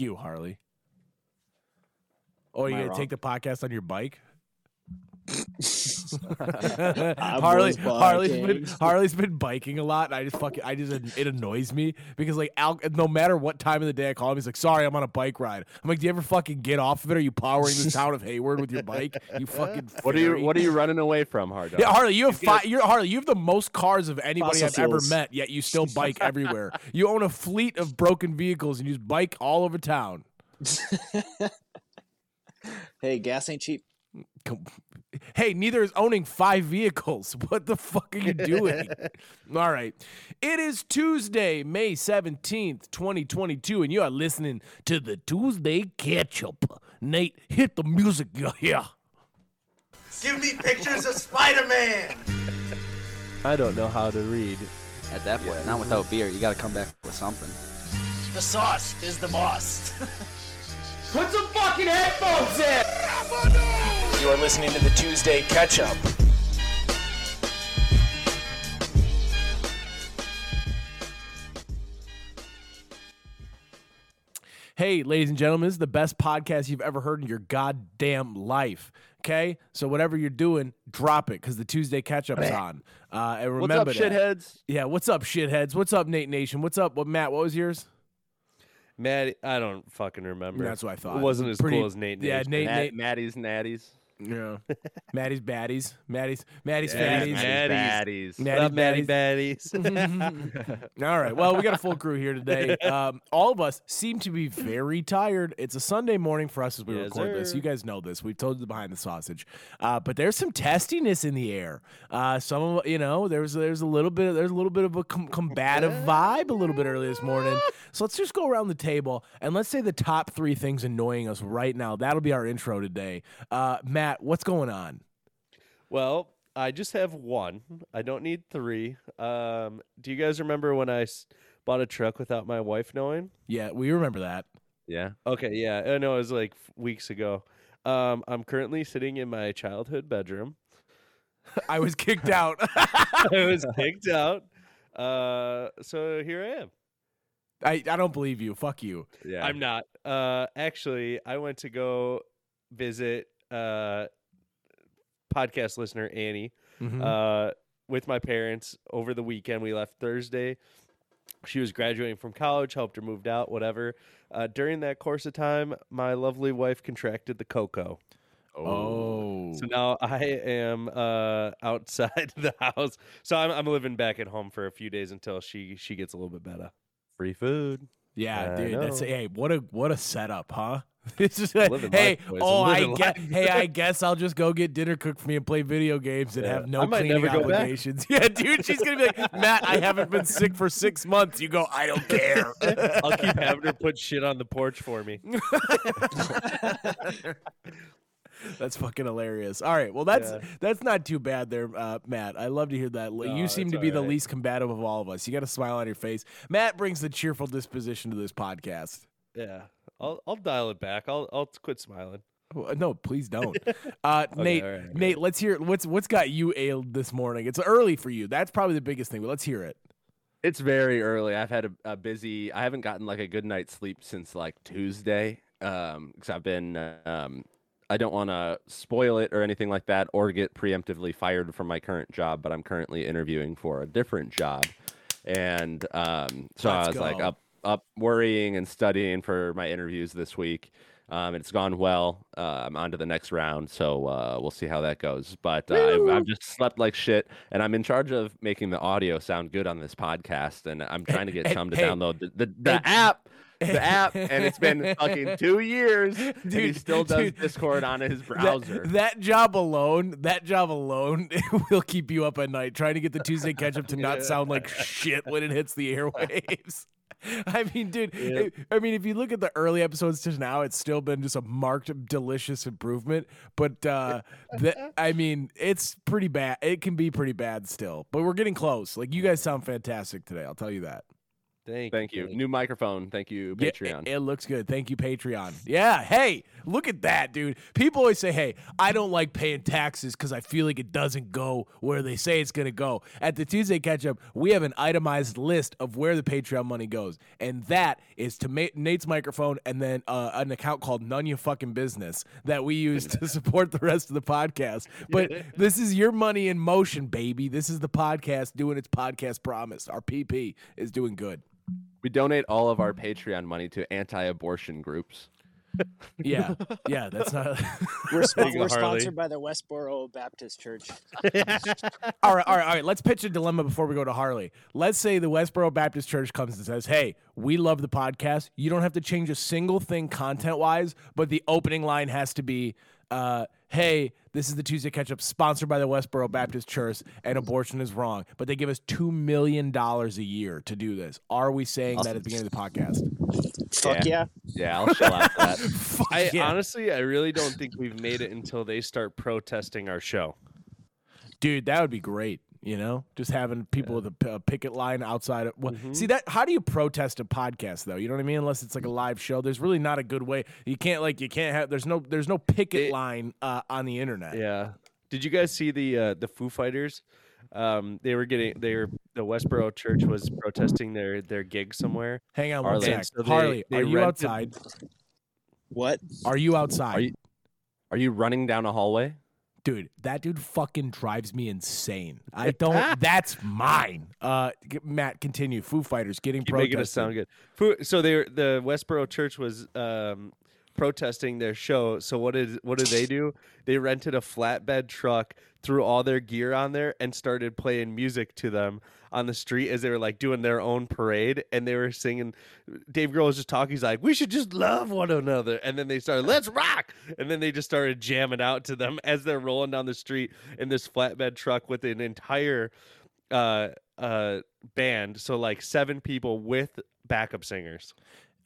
[0.00, 0.58] you, Harley.
[2.54, 2.98] Oh, you Am I gonna wrong?
[2.98, 4.20] take the podcast on your bike?
[5.58, 8.66] I Harley, was Harley's been biking.
[8.78, 12.36] Harley's been biking a lot, and I just fucking I just it annoys me because
[12.36, 14.84] like Al, no matter what time of the day I call him, he's like, "Sorry,
[14.84, 17.16] I'm on a bike ride." I'm like, "Do you ever fucking get off of it?
[17.16, 19.16] Are you powering the town of Hayward with your bike?
[19.38, 20.38] You fucking What are you.
[20.40, 21.80] What are you running away from, Hard Dog?
[21.80, 23.08] Yeah, Harley, you have five, you're Harley.
[23.08, 26.18] You have the most cars of anybody Fossil I've ever met, yet you still bike
[26.20, 26.72] everywhere.
[26.92, 30.24] You own a fleet of broken vehicles and you just bike all over town.
[33.00, 33.84] hey, gas ain't cheap.
[35.18, 37.36] Com- Hey, neither is owning five vehicles.
[37.48, 38.88] What the fuck are you doing?
[39.56, 39.94] All right.
[40.42, 46.64] It is Tuesday, May 17th, 2022, and you are listening to the Tuesday Ketchup.
[47.00, 48.84] Nate, hit the music here.
[50.22, 52.16] Give me pictures of Spider-Man.
[53.44, 54.58] I don't know how to read.
[55.12, 56.26] At that point, not without beer.
[56.28, 57.48] You got to come back with something.
[58.34, 59.92] The sauce is the boss.
[61.12, 63.95] Put some fucking headphones in!
[64.20, 65.96] You are listening to the Tuesday Catch Up.
[74.74, 78.34] Hey, ladies and gentlemen, this is the best podcast you've ever heard in your goddamn
[78.34, 78.92] life.
[79.20, 79.56] Okay?
[79.72, 82.82] So whatever you're doing, drop it because the Tuesday catch up is on.
[83.10, 83.96] Uh, and What's remember up, that.
[83.96, 84.58] shitheads?
[84.68, 85.74] Yeah, what's up, shitheads?
[85.74, 86.60] What's up, Nate Nation?
[86.60, 86.94] What's up?
[86.94, 87.86] What Matt, what was yours?
[88.98, 90.64] Matt, I don't fucking remember.
[90.64, 91.16] That's what I thought.
[91.16, 92.22] It wasn't as Pretty- cool as Nate.
[92.22, 93.84] yeah, Nate- Nat- Nate- Maddie's natties.
[94.18, 94.56] Yeah.
[95.12, 95.92] Maddie's baddies.
[96.08, 97.70] Maddie's Maddie's Maddie's fatties.
[97.70, 98.38] baddies.
[98.40, 99.70] Maddie What up, Maddie baddies.
[99.72, 100.88] baddies?
[101.02, 101.36] All right.
[101.36, 102.76] Well, we got a full crew here today.
[102.86, 105.54] Um, all of us seem to be very tired.
[105.58, 107.54] It's a Sunday morning for us as we Yes, record this.
[107.54, 108.22] You guys know this.
[108.22, 109.46] We've told you behind the sausage.
[109.80, 111.82] Uh, but there's some testiness in the air.
[112.10, 114.96] Uh, some of you know there's there's a little bit there's a little bit of
[114.96, 117.58] a com- combative vibe a little bit early this morning.
[117.92, 121.28] So let's just go around the table and let's say the top three things annoying
[121.28, 121.96] us right now.
[121.96, 123.22] That'll be our intro today.
[123.50, 125.00] Uh, Matt, what's going on?
[125.90, 127.60] well, I just have one.
[127.92, 128.96] I don't need three.
[129.18, 131.26] Um, do you guys remember when I s-
[131.66, 133.30] bought a truck without my wife knowing?
[133.46, 134.46] Yeah, we remember that.
[134.86, 135.10] Yeah.
[135.26, 135.52] Okay.
[135.52, 135.82] Yeah.
[135.84, 137.42] I know it was like weeks ago.
[137.84, 140.56] Um, I'm currently sitting in my childhood bedroom.
[141.68, 142.56] I was kicked out.
[142.76, 144.44] I was kicked out.
[144.94, 146.70] Uh, so here I am.
[147.62, 148.54] I, I don't believe you.
[148.54, 149.06] Fuck you.
[149.24, 149.44] Yeah.
[149.44, 149.84] I'm not.
[150.04, 152.20] Uh, actually, I went to go
[152.72, 154.06] visit uh,
[155.34, 157.02] podcast listener Annie Mhm.
[157.02, 157.52] uh,
[157.88, 159.62] with my parents over the weekend.
[159.62, 160.56] We left Thursday.
[161.44, 163.94] She was graduating from college, helped her moved out, whatever.
[164.30, 167.98] Uh, during that course of time, my lovely wife contracted the cocoa.
[168.56, 169.52] oh.
[169.54, 172.96] So now I am uh, outside the house.
[173.22, 176.12] So I'm, I'm living back at home for a few days until she she gets
[176.14, 176.70] a little bit better.
[177.16, 177.86] Free food.
[178.14, 178.80] Yeah, I dude.
[178.82, 179.06] That's know.
[179.06, 180.80] hey, what a what a setup, huh?
[181.18, 182.40] It's just like, hey, boys.
[182.42, 185.46] oh, I guess, hey, I guess I'll just go get dinner cooked for me and
[185.46, 186.52] play video games and Yeah.
[186.54, 188.06] have no I cleaning obligations.
[188.10, 191.40] Yeah, dude, she's gonna be like, Matt, I haven't been sick for six months.
[191.40, 192.52] You go, I don't care.
[193.04, 195.20] I'll keep having her put shit on the porch for me.
[198.58, 199.62] That's fucking hilarious.
[199.62, 200.40] All right, well, that's Yeah.
[200.60, 202.38] that's not too bad there, uh, Matt.
[202.38, 203.12] I love to hear that.
[203.12, 205.26] No, you seem to be the least combative of all of us.
[205.26, 206.24] You got a smile on your face.
[206.50, 209.06] Matt brings the cheerful disposition to this podcast.
[209.36, 209.62] Yeah,
[210.00, 211.04] I'll I'll dial it back.
[211.08, 212.22] I'll I'll quit smiling.
[212.54, 213.56] Oh, No, please don't.
[214.04, 217.46] Uh, Nate, all right, all Nate, let's hear what's what's got you ailed this morning.
[217.46, 218.28] It's early for you.
[218.28, 219.20] That's probably the biggest thing.
[219.20, 219.76] But let's hear it.
[220.44, 221.34] It's very early.
[221.34, 222.52] I've had a, a busy.
[222.52, 225.40] I haven't gotten like a good night's sleep since like Tuesday.
[225.60, 226.76] Um, because I've been.
[227.04, 227.44] Um,
[227.90, 231.66] I don't want to spoil it or anything like that, or get preemptively fired from
[231.66, 232.42] my current job.
[232.42, 234.64] But I'm currently interviewing for a different job,
[235.24, 240.12] and um, so I Let's was like up up worrying and studying for my interviews
[240.12, 240.70] this week.
[241.08, 242.26] Um, it's gone well.
[242.36, 245.36] Uh, I'm on to the next round, so uh, we'll see how that goes.
[245.40, 248.80] But uh, I've, I've just slept like shit, and I'm in charge of making the
[248.80, 250.66] audio sound good on this podcast.
[250.66, 253.28] And I'm trying to get Chum to hey, download the, the, the hey, app,
[253.60, 258.00] the app, and it's been fucking two years, and he still does dude, Discord on
[258.00, 258.86] his That- browser.
[258.88, 261.28] That, job alone, that job alone
[261.70, 264.24] will keep you up at night trying to get the Tuesday catch up to not
[264.24, 266.86] sound like shit when it hits the airwaves.
[267.46, 268.14] I mean, dude.
[268.14, 268.52] Yep.
[268.70, 271.36] I mean, if you look at the early episodes to now, it's still been just
[271.36, 273.26] a marked, delicious improvement.
[273.56, 274.22] But uh,
[274.58, 276.58] the, I mean, it's pretty bad.
[276.62, 278.96] It can be pretty bad still, but we're getting close.
[278.96, 280.44] Like you guys sound fantastic today.
[280.44, 281.04] I'll tell you that.
[281.66, 282.28] Thank, Thank you.
[282.28, 283.10] New microphone.
[283.10, 284.02] Thank you, Yeah, Patreon.
[284.02, 284.68] it, it looks good.
[284.68, 285.52] Thank you, Patreon.
[285.66, 286.02] Yeah.
[286.02, 287.56] Hey, look at that, dude.
[287.74, 291.32] People always say, hey, I don't like paying taxes because I feel like it doesn't
[291.32, 293.02] go where they say it's going to go.
[293.20, 296.86] At the Tuesday Catch Up, we have an itemized list of where the Patreon money
[296.86, 297.18] goes.
[297.40, 301.36] And that is to Ma- Nate's microphone and then uh, an account called None You
[301.36, 304.86] Fucking Business that we use to support the rest of the podcast.
[305.10, 307.48] But this is your money in motion, baby.
[307.48, 309.88] This is the podcast doing its podcast promise.
[309.88, 311.42] Our PP is doing good.
[312.02, 315.28] We donate all of our Patreon money to anti-abortion groups.
[316.18, 316.54] Yeah,
[316.88, 317.46] yeah, that's not.
[318.12, 320.88] We're, spo- Speaking we're sponsored by the Westboro Baptist Church.
[321.24, 322.84] all right, all right, all right.
[322.84, 324.52] Let's pitch a dilemma before we go to Harley.
[324.74, 328.50] Let's say the Westboro Baptist Church comes and says, "Hey, we love the podcast.
[328.56, 332.32] You don't have to change a single thing content wise, but the opening line has
[332.34, 332.74] to be."
[333.10, 337.38] Uh, hey, this is the Tuesday Catch Up sponsored by the Westboro Baptist Church, and
[337.38, 338.24] abortion is wrong.
[338.36, 341.20] But they give us $2 million a year to do this.
[341.30, 343.74] Are we saying that at the beginning of the podcast?
[343.74, 344.26] Fuck yeah.
[344.44, 346.06] Yeah, I'll shell out that.
[346.12, 346.48] I yeah.
[346.48, 350.36] honestly, I really don't think we've made it until they start protesting our show.
[351.40, 352.40] Dude, that would be great.
[352.66, 355.46] You know, just having people with a picket line outside.
[355.46, 355.92] Of, well, Mm-hmm.
[355.92, 356.24] see that.
[356.26, 357.94] How do you protest a podcast though?
[357.94, 358.38] You know what I mean?
[358.38, 360.42] Unless it's like a live show, there's really not a good way.
[360.64, 361.70] You can't like you can't have.
[361.70, 364.36] There's no there's no picket It- line uh, on the internet.
[364.36, 364.70] Yeah.
[365.10, 367.02] Did you guys see the uh, the Foo Fighters?
[367.52, 372.20] Um, they were getting they were the Westboro Church was protesting their their gig somewhere.
[372.32, 372.86] Hang on one Harley.
[372.86, 373.04] sec.
[373.04, 374.54] So they- Harley, they are you rented- outside?
[375.68, 376.00] What?
[376.24, 376.96] Are you outside?
[376.96, 377.14] Are you
[377.92, 379.14] are you running down a hallway?
[379.66, 382.20] Dude, that dude fucking drives me insane.
[382.32, 383.00] I don't.
[383.00, 384.06] that's mine.
[384.20, 384.52] Uh,
[384.84, 385.60] Matt, continue.
[385.60, 386.70] Foo Fighters getting Keep protested.
[386.70, 387.26] making it sound good.
[387.54, 390.32] Foo, so they were, the Westboro Church was um,
[390.76, 391.98] protesting their show.
[391.98, 393.34] So what did what did they do?
[393.64, 398.34] They rented a flatbed truck, threw all their gear on there, and started playing music
[398.36, 398.80] to them
[399.12, 401.44] on the street as they were like doing their own parade.
[401.52, 402.34] And they were singing.
[402.90, 403.72] Dave Grohl was just talking.
[403.72, 407.30] He's like, "We should just love one another." And then they started, "Let's rock!" And
[407.30, 410.68] then they just started jamming out to them as they're rolling down the street in
[410.68, 412.70] this flatbed truck with an entire
[413.30, 413.68] uh
[413.98, 414.40] uh
[414.74, 417.94] band so like seven people with backup singers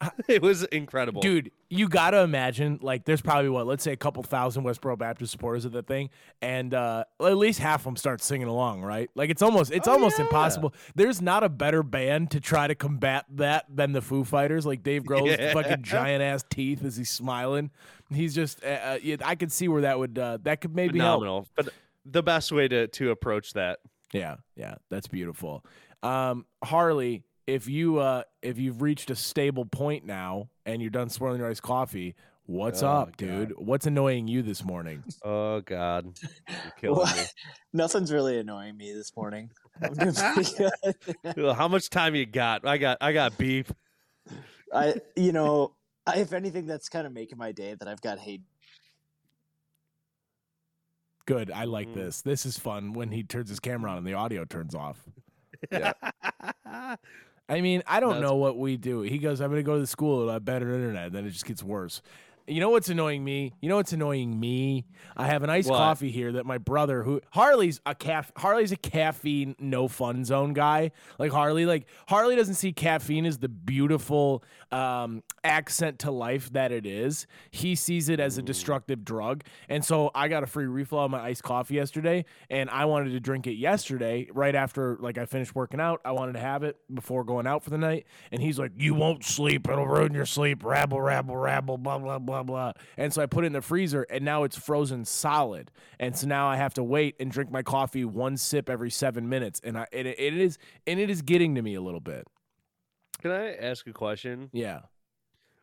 [0.29, 4.23] it was incredible Dude, you gotta imagine, like, there's probably what, let's say a couple
[4.23, 6.11] thousand Westboro Baptist supporters of the thing,
[6.41, 9.11] and uh, at least half of them start singing along, right?
[9.15, 10.25] Like, it's almost, it's Oh, almost yeah.
[10.25, 10.75] impossible.
[10.95, 14.65] There's not a better band to try to combat that than the Foo Fighters.
[14.65, 15.53] Like Dave Grohl's Yeah.
[15.53, 17.71] fucking giant ass teeth as he's smiling.
[18.11, 20.99] He's just, uh, uh, yeah, I could see where that would, uh, that could maybe
[20.99, 21.47] help.
[21.57, 21.69] but
[22.07, 23.81] the best way to to approach that
[24.13, 25.65] Yeah, yeah, that's beautiful.
[26.03, 31.09] Um, Harley, if you uh, if you've reached a stable point now and you're done
[31.09, 32.15] swirling your iced coffee,
[32.47, 33.17] what's Oh, up, God.
[33.17, 33.53] dude?
[33.59, 35.03] What's annoying you this morning?
[35.25, 37.23] oh god you're killing me
[37.73, 39.51] Nothing's really annoying me this morning.
[39.83, 40.51] I'm doing pretty
[41.25, 41.37] good.
[41.37, 43.73] Well, how much time you got i got i got beef
[44.73, 45.75] I, you know,
[46.07, 48.43] I, if anything, that's kind of making my day that I've got hate.
[51.27, 51.95] Good, I like Mm.
[51.95, 52.23] this.
[52.23, 54.99] This is fun when he turns his camera on and the audio turns off.
[55.73, 55.93] Yeah.
[57.51, 59.01] I mean, I don't That's- know what we do.
[59.03, 61.07] He goes, I'm going to go to the school and have better internet.
[61.07, 62.01] And Then it just gets worse.
[62.51, 63.53] You know what's annoying me?
[63.61, 64.85] You know what's annoying me?
[65.17, 65.77] I have an iced What?
[65.77, 70.53] coffee here that my brother, who Harley's a caf, Harley's a caffeine no fun zone
[70.53, 70.91] guy.
[71.19, 74.43] Like Harley, like Harley doesn't see caffeine as the beautiful
[74.73, 77.29] um, accent to life that it is.
[77.53, 79.45] He sees it as a destructive drug.
[79.69, 83.13] And so I got a free refill on my iced coffee yesterday, and I wanted
[83.13, 86.01] to drink it yesterday, right after like I finished working out.
[86.05, 88.07] I wanted to have it before going out for the night.
[88.33, 89.69] And he's like, "You won't sleep.
[89.69, 90.65] It'll ruin your sleep.
[90.65, 91.79] Rabble, rabble, rabble.
[91.79, 92.83] Blah blah blah blah." blah.
[92.97, 95.71] And so I put it in the freezer, and now it's frozen solid.
[95.99, 99.29] And so now I have to wait and drink my coffee one sip every seven
[99.29, 102.27] minutes, and I it, it is and it is getting to me a little bit.
[103.21, 104.81] can i ask a question Yeah.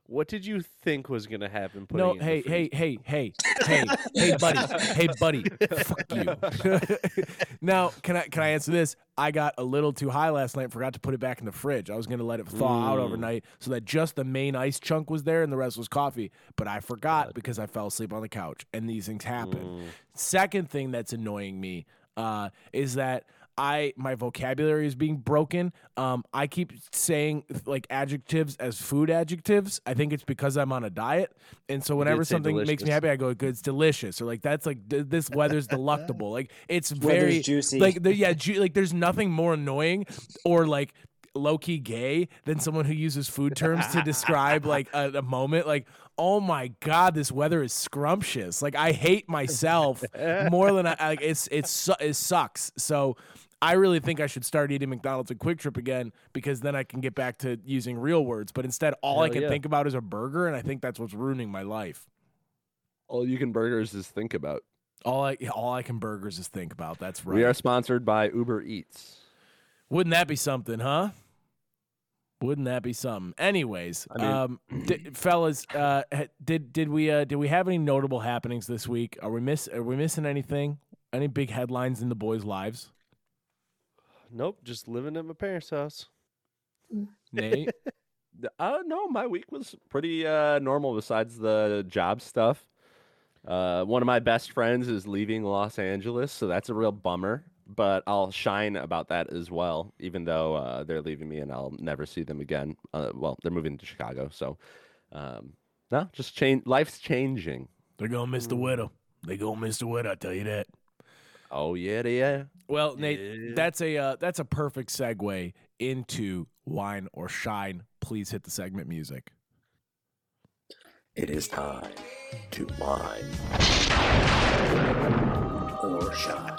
[0.07, 3.33] What did you think was going to happen No, hey, hey, hey, hey,
[3.65, 3.85] hey,
[4.15, 4.59] hey, buddy,
[4.93, 5.43] hey, buddy,
[5.83, 7.23] fuck you.
[7.61, 8.95] now, can I can I answer this?
[9.17, 10.63] I got a little too high last night.
[10.63, 11.89] and Forgot to put it back in the fridge.
[11.89, 13.01] I was gonna let it thaw out Mm.
[13.03, 16.31] overnight so that just the main ice chunk was there and the rest was coffee.
[16.55, 19.59] But I forgot because I fell asleep on the couch, and these things happen.
[19.63, 19.83] Mm.
[20.13, 21.85] Second thing that's annoying me
[22.15, 23.25] uh, is that
[23.57, 25.73] I my vocabulary is being broken.
[25.95, 29.81] Um, I keep saying like adjectives as food adjectives.
[29.85, 31.35] I think it's because I'm on a diet,
[31.67, 34.41] and so whenever say something makes me happy, I go, "Good, it's delicious," or like
[34.41, 36.31] that's like th- this weather's delectable.
[36.31, 37.79] Like it's Weather's very juicy.
[37.79, 40.05] Like the, yeah, ju- like there's nothing more annoying
[40.45, 40.93] or like
[41.33, 45.67] low key gay than someone who uses food terms to describe like a, a moment.
[45.67, 45.87] Like,
[46.17, 48.61] oh my god, this weather is scrumptious.
[48.61, 50.03] Like I hate myself
[50.51, 51.21] more than I like.
[51.21, 52.71] It's it's it sucks.
[52.77, 53.17] So
[53.61, 57.01] I really think I should start eating McDonald's and QuikTrip again because then I can
[57.01, 58.51] get back to using real words.
[58.51, 59.49] But instead, all I can yeah.
[59.49, 62.07] think about is a burger, and I think that's what's ruining my life.
[63.07, 64.63] All you can burgers is think about.
[65.05, 66.99] All I all I can burgers is think about.
[66.99, 67.35] That's right.
[67.35, 69.17] We are sponsored by Uber Eats.
[69.89, 71.09] Wouldn't that be something, huh?
[72.41, 73.33] Wouldn't that be something?
[73.37, 76.03] Anyways, I mean- um, di- fellas, uh,
[76.43, 79.17] did did we uh, did we have any notable happenings this week?
[79.21, 80.77] Are we miss Are we missing anything?
[81.11, 82.91] Any big headlines in the boys' lives?
[84.31, 86.07] Nope, just living at my parents' house.
[87.31, 87.71] Nate,
[88.59, 92.67] Uh, no, my week was pretty uh, normal besides the job stuff.
[93.47, 97.43] Uh, one of my best friends is leaving Los Angeles, so that's a real bummer.
[97.65, 101.73] But I'll shine about that as well, even though uh, they're leaving me and I'll
[101.79, 102.77] never see them again.
[102.93, 104.57] Uh, well, they're moving to Chicago, so
[105.11, 105.53] um,
[105.91, 106.63] no, just change.
[106.67, 107.67] Life's changing.
[107.97, 108.91] they're gonna miss the widow.
[109.25, 110.11] They gonna miss the widow.
[110.11, 110.67] I tell you that.
[111.51, 112.43] Oh yeah, yeah.
[112.67, 117.83] Well, Nate, that's a uh, that's a perfect segue into wine or shine.
[118.01, 119.31] Please hit the segment music.
[121.15, 121.91] It is time
[122.51, 123.25] to wine
[125.81, 126.57] or shine.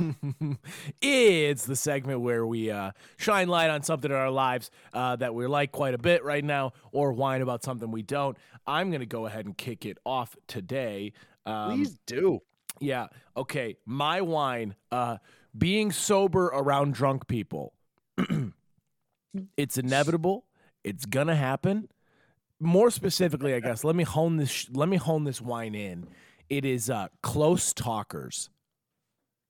[1.02, 5.34] it's the segment where we uh, shine light on something in our lives uh, that
[5.34, 8.36] we like quite a bit right now, or whine about something we don't.
[8.66, 11.12] I'm going to go ahead and kick it off today.
[11.46, 12.40] Um, Please do.
[12.78, 13.08] Yeah.
[13.36, 13.76] Okay.
[13.84, 15.18] My wine, uh,
[15.56, 17.74] being sober around drunk people.
[19.56, 20.44] it's inevitable.
[20.84, 21.88] It's gonna happen.
[22.60, 23.84] More specifically, I guess.
[23.84, 24.50] Let me hone this.
[24.50, 26.06] sh- Let me hone this wine in.
[26.48, 28.50] It is uh, close talkers.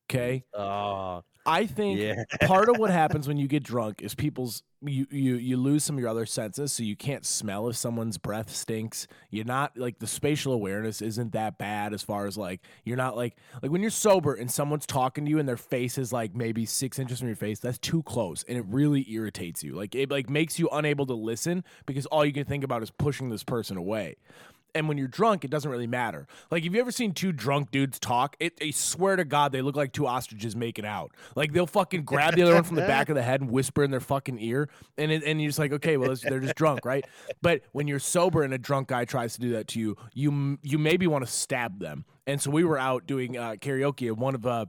[0.09, 0.45] Okay.
[0.55, 2.25] Oh, I think yeah.
[2.43, 5.97] part of what happens when you get drunk is people's you you you lose some
[5.97, 9.07] of your other senses, so you can't smell if someone's breath stinks.
[9.31, 13.17] You're not like the spatial awareness isn't that bad as far as like you're not
[13.17, 16.35] like like when you're sober and someone's talking to you and their face is like
[16.35, 17.59] maybe six inches from your face.
[17.59, 19.75] That's too close, and it really irritates you.
[19.75, 22.91] Like it like makes you unable to listen because all you can think about is
[22.91, 24.17] pushing this person away
[24.75, 26.27] and when you're drunk, it doesn't really matter.
[26.51, 28.37] Like, have you ever seen two drunk dudes talk?
[28.41, 31.13] It, I swear to God, they look like two ostriches making out.
[31.37, 33.83] Like, they'll fucking grab the other one from the back of the head and whisper
[33.83, 36.85] in their fucking ear, and it, and you're just like, okay, well, they're just drunk,
[36.85, 37.05] right?
[37.43, 40.59] But when you're sober and a drunk guy tries to do that to you, you
[40.63, 42.05] you maybe want to stab them.
[42.27, 44.67] And so we were out doing uh, karaoke, and one of uh,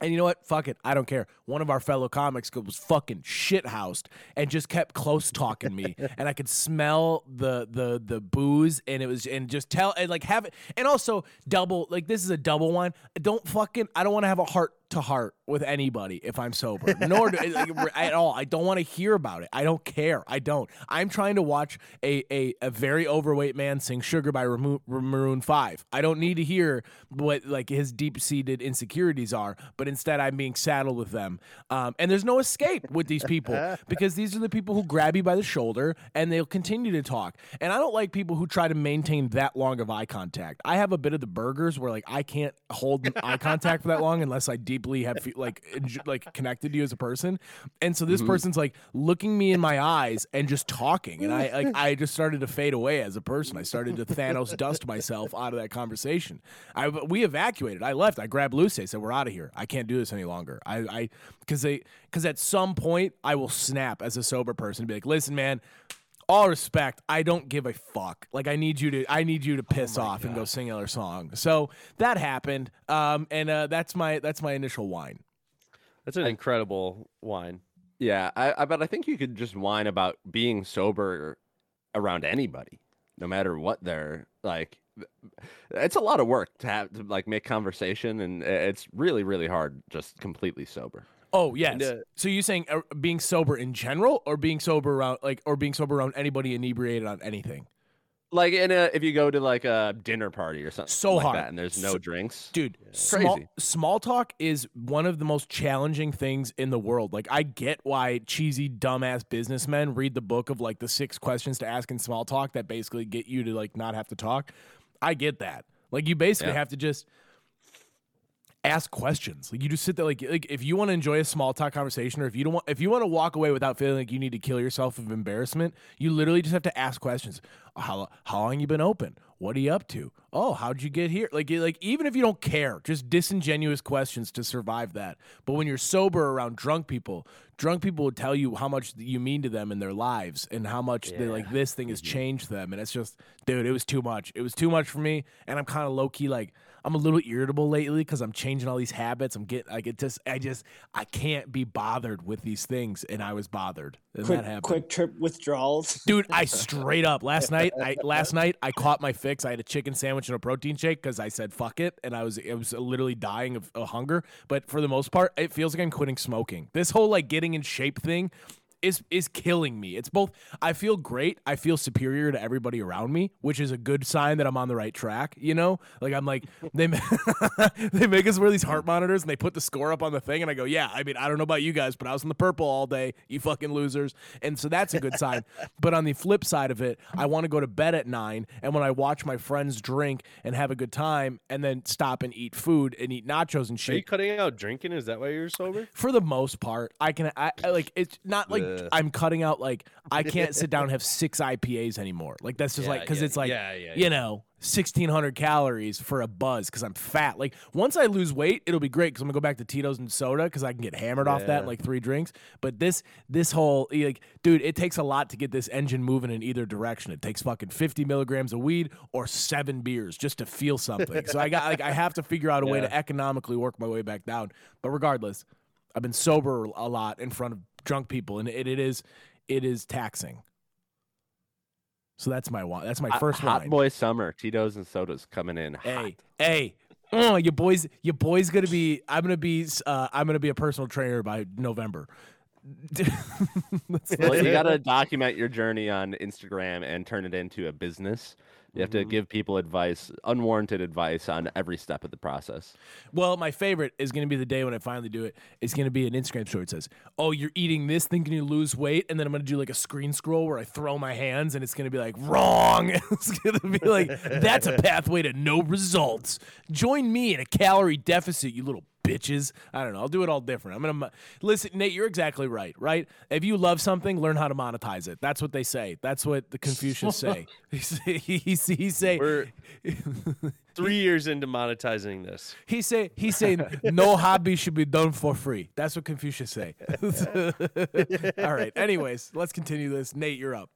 [0.00, 0.44] and you know what?
[0.44, 0.76] Fuck it.
[0.84, 1.26] I don't care.
[1.46, 6.28] One of our fellow comics was fucking shithoused and just kept close talking me, and
[6.28, 10.24] I could smell the the the booze, and it was and just tell and like
[10.24, 12.92] have it, and also double like this is a double one.
[13.20, 13.88] Don't fucking.
[13.94, 17.30] I don't want to have a heart to heart with anybody if I'm sober, nor
[17.30, 18.32] do, like, at all.
[18.32, 19.48] I don't want to hear about it.
[19.52, 20.24] I don't care.
[20.26, 20.70] I don't.
[20.88, 25.84] I'm trying to watch a a, a very overweight man sing "Sugar" by Maroon Five.
[25.92, 30.36] I don't need to hear what like his deep seated insecurities are, but instead I'm
[30.36, 31.40] being saddled with them.
[31.70, 35.16] Um, and there's no escape with these people because these are the people who grab
[35.16, 37.36] you by the shoulder and they'll continue to talk.
[37.60, 40.60] And I don't like people who try to maintain that long of eye contact.
[40.64, 43.88] I have a bit of the burgers where like I can't hold eye contact for
[43.88, 45.62] that long unless I deeply have like
[46.06, 47.38] like connected to you as a person.
[47.80, 48.28] And so this mm-hmm.
[48.28, 52.14] person's like looking me in my eyes and just talking, and I like I just
[52.14, 53.56] started to fade away as a person.
[53.56, 56.40] I started to Thanos dust myself out of that conversation.
[56.74, 57.82] I we evacuated.
[57.82, 58.18] I left.
[58.18, 58.82] I grabbed Lucy.
[58.82, 59.50] I said, "We're out of here.
[59.54, 61.08] I can't do this any longer." I I
[61.40, 64.94] because they because at some point I will snap as a sober person and be
[64.94, 65.60] like, "Listen, man."
[66.28, 68.26] All respect, I don't give a fuck.
[68.32, 70.86] Like I need you to, I need you to piss off and go sing another
[70.86, 71.30] song.
[71.34, 75.20] So that happened, um, and uh, that's my that's my initial whine.
[76.04, 77.60] That's an incredible wine.
[77.98, 81.38] Yeah, I, I but I think you could just whine about being sober
[81.94, 82.80] around anybody,
[83.18, 84.78] no matter what they're like.
[85.72, 89.48] It's a lot of work to have to like make conversation, and it's really really
[89.48, 91.06] hard just completely sober.
[91.34, 91.82] Oh yes.
[91.82, 95.56] uh, so you saying uh, being sober in general, or being sober around like, or
[95.56, 97.66] being sober around anybody inebriated on anything?
[98.32, 101.22] Like in a if you go to like a dinner party or something So like
[101.24, 101.36] hard.
[101.38, 103.48] that, and there's no So- drinks, Dude, small, Crazy.
[103.58, 107.12] small talk is one of the most challenging things in the world.
[107.12, 111.58] Like, I get why cheesy, dumbass businessmen read the book of like the six questions
[111.58, 114.50] to ask in small talk that basically get you to like not have to talk.
[115.02, 115.64] I get that.
[115.92, 116.58] Like, you basically Yeah.
[116.58, 117.06] have to just
[118.64, 119.52] ask questions.
[119.52, 120.04] Like, you just sit there.
[120.04, 122.54] Like, like if you want to enjoy a small talk conversation, or if you don't
[122.54, 124.98] want, if you want to walk away without feeling like you need to kill yourself
[124.98, 127.40] of embarrassment, you literally just have to ask questions.
[127.76, 129.18] How how long you been open?
[129.38, 130.12] What are you up to?
[130.34, 131.28] oh, how'd you get here?
[131.32, 135.16] Like, like even if you don't care, just disingenuous questions to survive that.
[135.46, 139.20] But when you're sober around drunk people, drunk people will tell you how much you
[139.20, 142.12] mean to them in their lives and how much they like this thing has mm-hmm.
[142.12, 142.72] changed them.
[142.72, 144.32] And it's just, dude, it was too much.
[144.34, 145.24] It was too much for me.
[145.46, 146.52] And I'm kind of low key like.
[146.84, 149.36] I'm a little irritable lately because I'm changing all these habits.
[149.36, 153.22] I'm getting, I get just, I just, I can't be bothered with these things, and
[153.22, 155.94] I was bothered, and quick, that happened quick trip withdrawals.
[156.06, 159.60] dude i straight up last night i last night i caught my fix i had
[159.60, 162.38] a chicken sandwich and a protein shake because i said fuck it and i was
[162.38, 165.82] it was literally dying of, of hunger but for the most part it feels like
[165.82, 168.30] i'm quitting smoking this whole like getting in shape thing
[168.84, 169.96] is is killing me.
[169.96, 173.78] It's both I feel great, I feel superior to everybody around me, which is a
[173.78, 175.80] good sign that I'm on the right track, you know?
[176.00, 176.86] Like I'm like they
[177.92, 180.20] they make us wear these heart monitors and they put the score up on the
[180.20, 182.12] thing and I go, "Yeah, I mean, I don't know about you guys, but I
[182.12, 185.44] was in the purple all day, you fucking losers." And so that's a good sign.
[185.80, 188.46] But on the flip side of it, I want to go to bed at 9
[188.62, 192.22] and when I watch my friends drink and have a good time and then stop
[192.22, 193.94] and eat food and eat nachos and shit.
[193.94, 194.92] Are you cutting out drinking?
[194.92, 195.88] Is that why you're sober?
[195.92, 198.62] for the most part i can I, I like it's not like
[198.92, 202.36] I'm cutting out like i can't sit down and have six ipas anymore.
[202.42, 204.08] Like that's just like because yeah, it's like yeah, yeah, you yeah.
[204.08, 207.38] know 1600 calories for a buzz because i'm fat.
[207.38, 209.98] Like once i lose weight it'll be great because i'm gonna go back to tito's
[209.98, 212.32] and soda because i can get hammered off that in like three drinks.
[212.60, 216.02] But this this whole eh, like dude it takes a lot to get this engine
[216.02, 217.12] moving in either direction.
[217.12, 221.26] It takes fucking 50 milligrams of weed or seven beers just to feel something.
[221.26, 223.86] So i got like i have to figure out a way to economically work my
[223.86, 224.52] way back down.
[224.82, 225.44] But regardless
[225.94, 229.02] I've been sober a lot in front of drunk people, and it, it is
[229.48, 230.42] it is taxing.
[232.18, 232.84] So that's my wine.
[232.86, 233.70] That's my Hot- first hot wine.
[233.70, 234.32] boy summer.
[234.32, 235.74] Tito's and sodas coming in.
[235.74, 235.84] hot.
[235.84, 236.74] Hey, hey,
[237.12, 239.02] oh, your boys, your boys gonna be.
[239.08, 239.66] I'm gonna be.
[239.84, 242.08] Uh, I'm gonna be a personal trainer by November.
[244.18, 248.36] Well, you got to document your journey on Instagram and turn it into a business.
[248.74, 249.08] You have to mm-hmm.
[249.08, 252.74] give people advice, unwarranted advice on every step of the process.
[253.12, 255.36] Well, my favorite is going to be the day when I finally do it.
[255.60, 256.64] It's going to be an Instagram story.
[256.64, 259.46] It says, "Oh, you're eating this, thinking you lose weight," and then I'm going to
[259.46, 261.98] do like a screen scroll where I throw my hands, and it's going to be
[261.98, 262.90] like wrong.
[263.10, 266.38] it's going to be like that's a pathway to no results.
[266.70, 269.52] Join me in a calorie deficit, you little bitches.
[269.72, 270.00] I don't know.
[270.00, 270.74] I'll do it all different.
[270.76, 271.10] I'm gonna mo-
[271.42, 271.92] listen, Nate.
[271.92, 272.74] You're exactly right.
[272.78, 273.06] Right?
[273.30, 275.20] If you love something, learn how to monetize it.
[275.20, 275.96] That's what they say.
[276.00, 277.46] That's what the Confucius say.
[277.70, 278.18] he say.
[278.18, 279.18] He, say- he say.
[279.18, 279.52] We're
[280.74, 282.56] three years into monetizing this.
[282.66, 285.70] He say he say no hobby should be done for free.
[285.76, 286.74] That's what Confucius say.
[288.38, 288.72] All right.
[288.74, 290.16] Anyways, let's continue this.
[290.16, 290.70] Nate, you're up.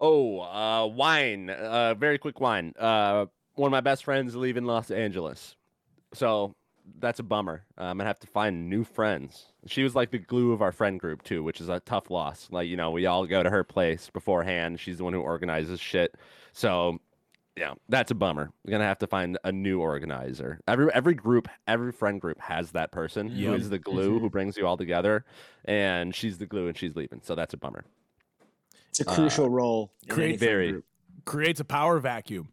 [0.00, 1.50] Oh, uh, wine.
[1.50, 2.72] Uh, very quick wine.
[2.78, 5.56] Uh, one of my best friends leaving Los Angeles,
[6.12, 6.54] so
[6.98, 7.64] that's a bummer.
[7.78, 9.46] Uh, I'm gonna have to find new friends.
[9.66, 12.48] She was like the glue of our friend group too, which is a tough loss.
[12.50, 14.80] Like you know, we all go to her place beforehand.
[14.80, 16.14] She's the one who organizes shit.
[16.52, 16.98] So
[17.56, 18.50] yeah, that's a bummer.
[18.64, 20.60] We're gonna have to find a new organizer.
[20.66, 23.60] Every every group, every friend group has that person who Yep.
[23.60, 25.24] is the glue who brings you all together,
[25.64, 27.20] and she's the glue and she's leaving.
[27.22, 27.84] So that's a bummer.
[28.88, 29.92] It's a crucial role.
[30.08, 30.82] in great- any friend Very.
[31.26, 32.48] Creates a power vacuum.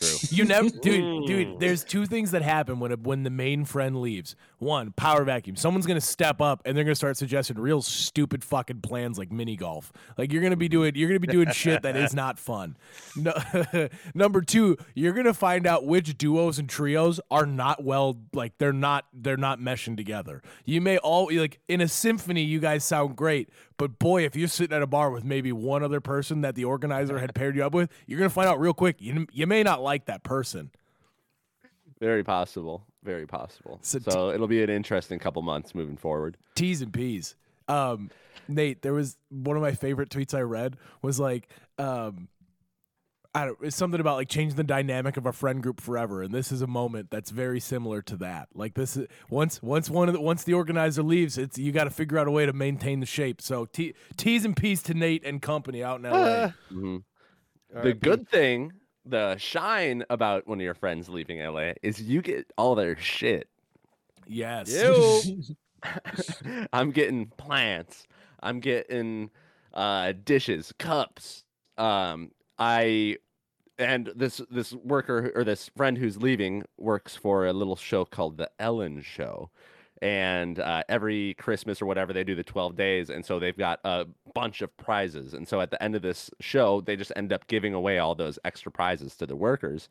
[0.00, 0.16] True.
[0.30, 1.48] You never, dude, dude.
[1.48, 1.60] Mm.
[1.60, 4.36] There's two things that happen when a, when the main friend leaves.
[4.58, 5.54] One, power vacuum.
[5.56, 9.54] Someone's gonna step up and they're gonna start suggesting real stupid fucking plans like mini
[9.54, 9.92] golf.
[10.16, 12.76] Like you're gonna be doing, you're gonna be doing shit that is not fun.
[13.16, 13.32] No,
[14.14, 18.72] number two, you're gonna find out which duos and trios are not well, like they're
[18.72, 20.42] not, they're not meshing together.
[20.64, 24.48] You may all like in a symphony, you guys sound great, but boy, if you're
[24.48, 27.64] sitting at a bar with maybe one other person that the organizer had paired you
[27.64, 28.96] up with, you're gonna find out real quick.
[29.00, 30.70] You you may not like that person.
[32.00, 32.86] Very possible.
[33.06, 33.78] Very possible.
[33.82, 36.36] So So, t- it'll be an interesting couple months moving forward.
[36.56, 37.36] T's and P's.
[37.68, 38.10] Um,
[38.48, 42.28] Nate, there was one of my favorite tweets I read was like, um,
[43.34, 46.32] I don't, it's something about like changing the dynamic of a friend group forever, and
[46.34, 48.48] this is a moment that's very similar to that.
[48.54, 51.84] Like this is once once one of the, once the organizer leaves, it's you got
[51.84, 53.40] to figure out a way to maintain the shape.
[53.42, 56.50] So T, T's and P's to Nate and company out in LA.
[56.72, 57.02] Mhm.
[57.70, 57.98] The R.I.P.
[57.98, 58.72] good thing,
[59.06, 63.48] the shine about one of your friends leaving LA is you get all their shit.
[64.26, 64.70] yes.
[64.72, 65.42] Ew.
[66.72, 68.06] I'm getting plants.
[68.42, 69.30] I'm getting
[69.74, 71.44] uh, dishes, cups.
[71.78, 73.18] Um, I
[73.78, 78.38] and this this worker or this friend who's leaving works for a little show called
[78.38, 79.50] the Ellen Show.
[80.02, 83.10] And uh, every Christmas or whatever, they do the 12 days.
[83.10, 85.32] And so they've got a bunch of prizes.
[85.34, 88.14] And so at the end of this show, they just end up giving away all
[88.14, 89.88] those extra prizes to the workers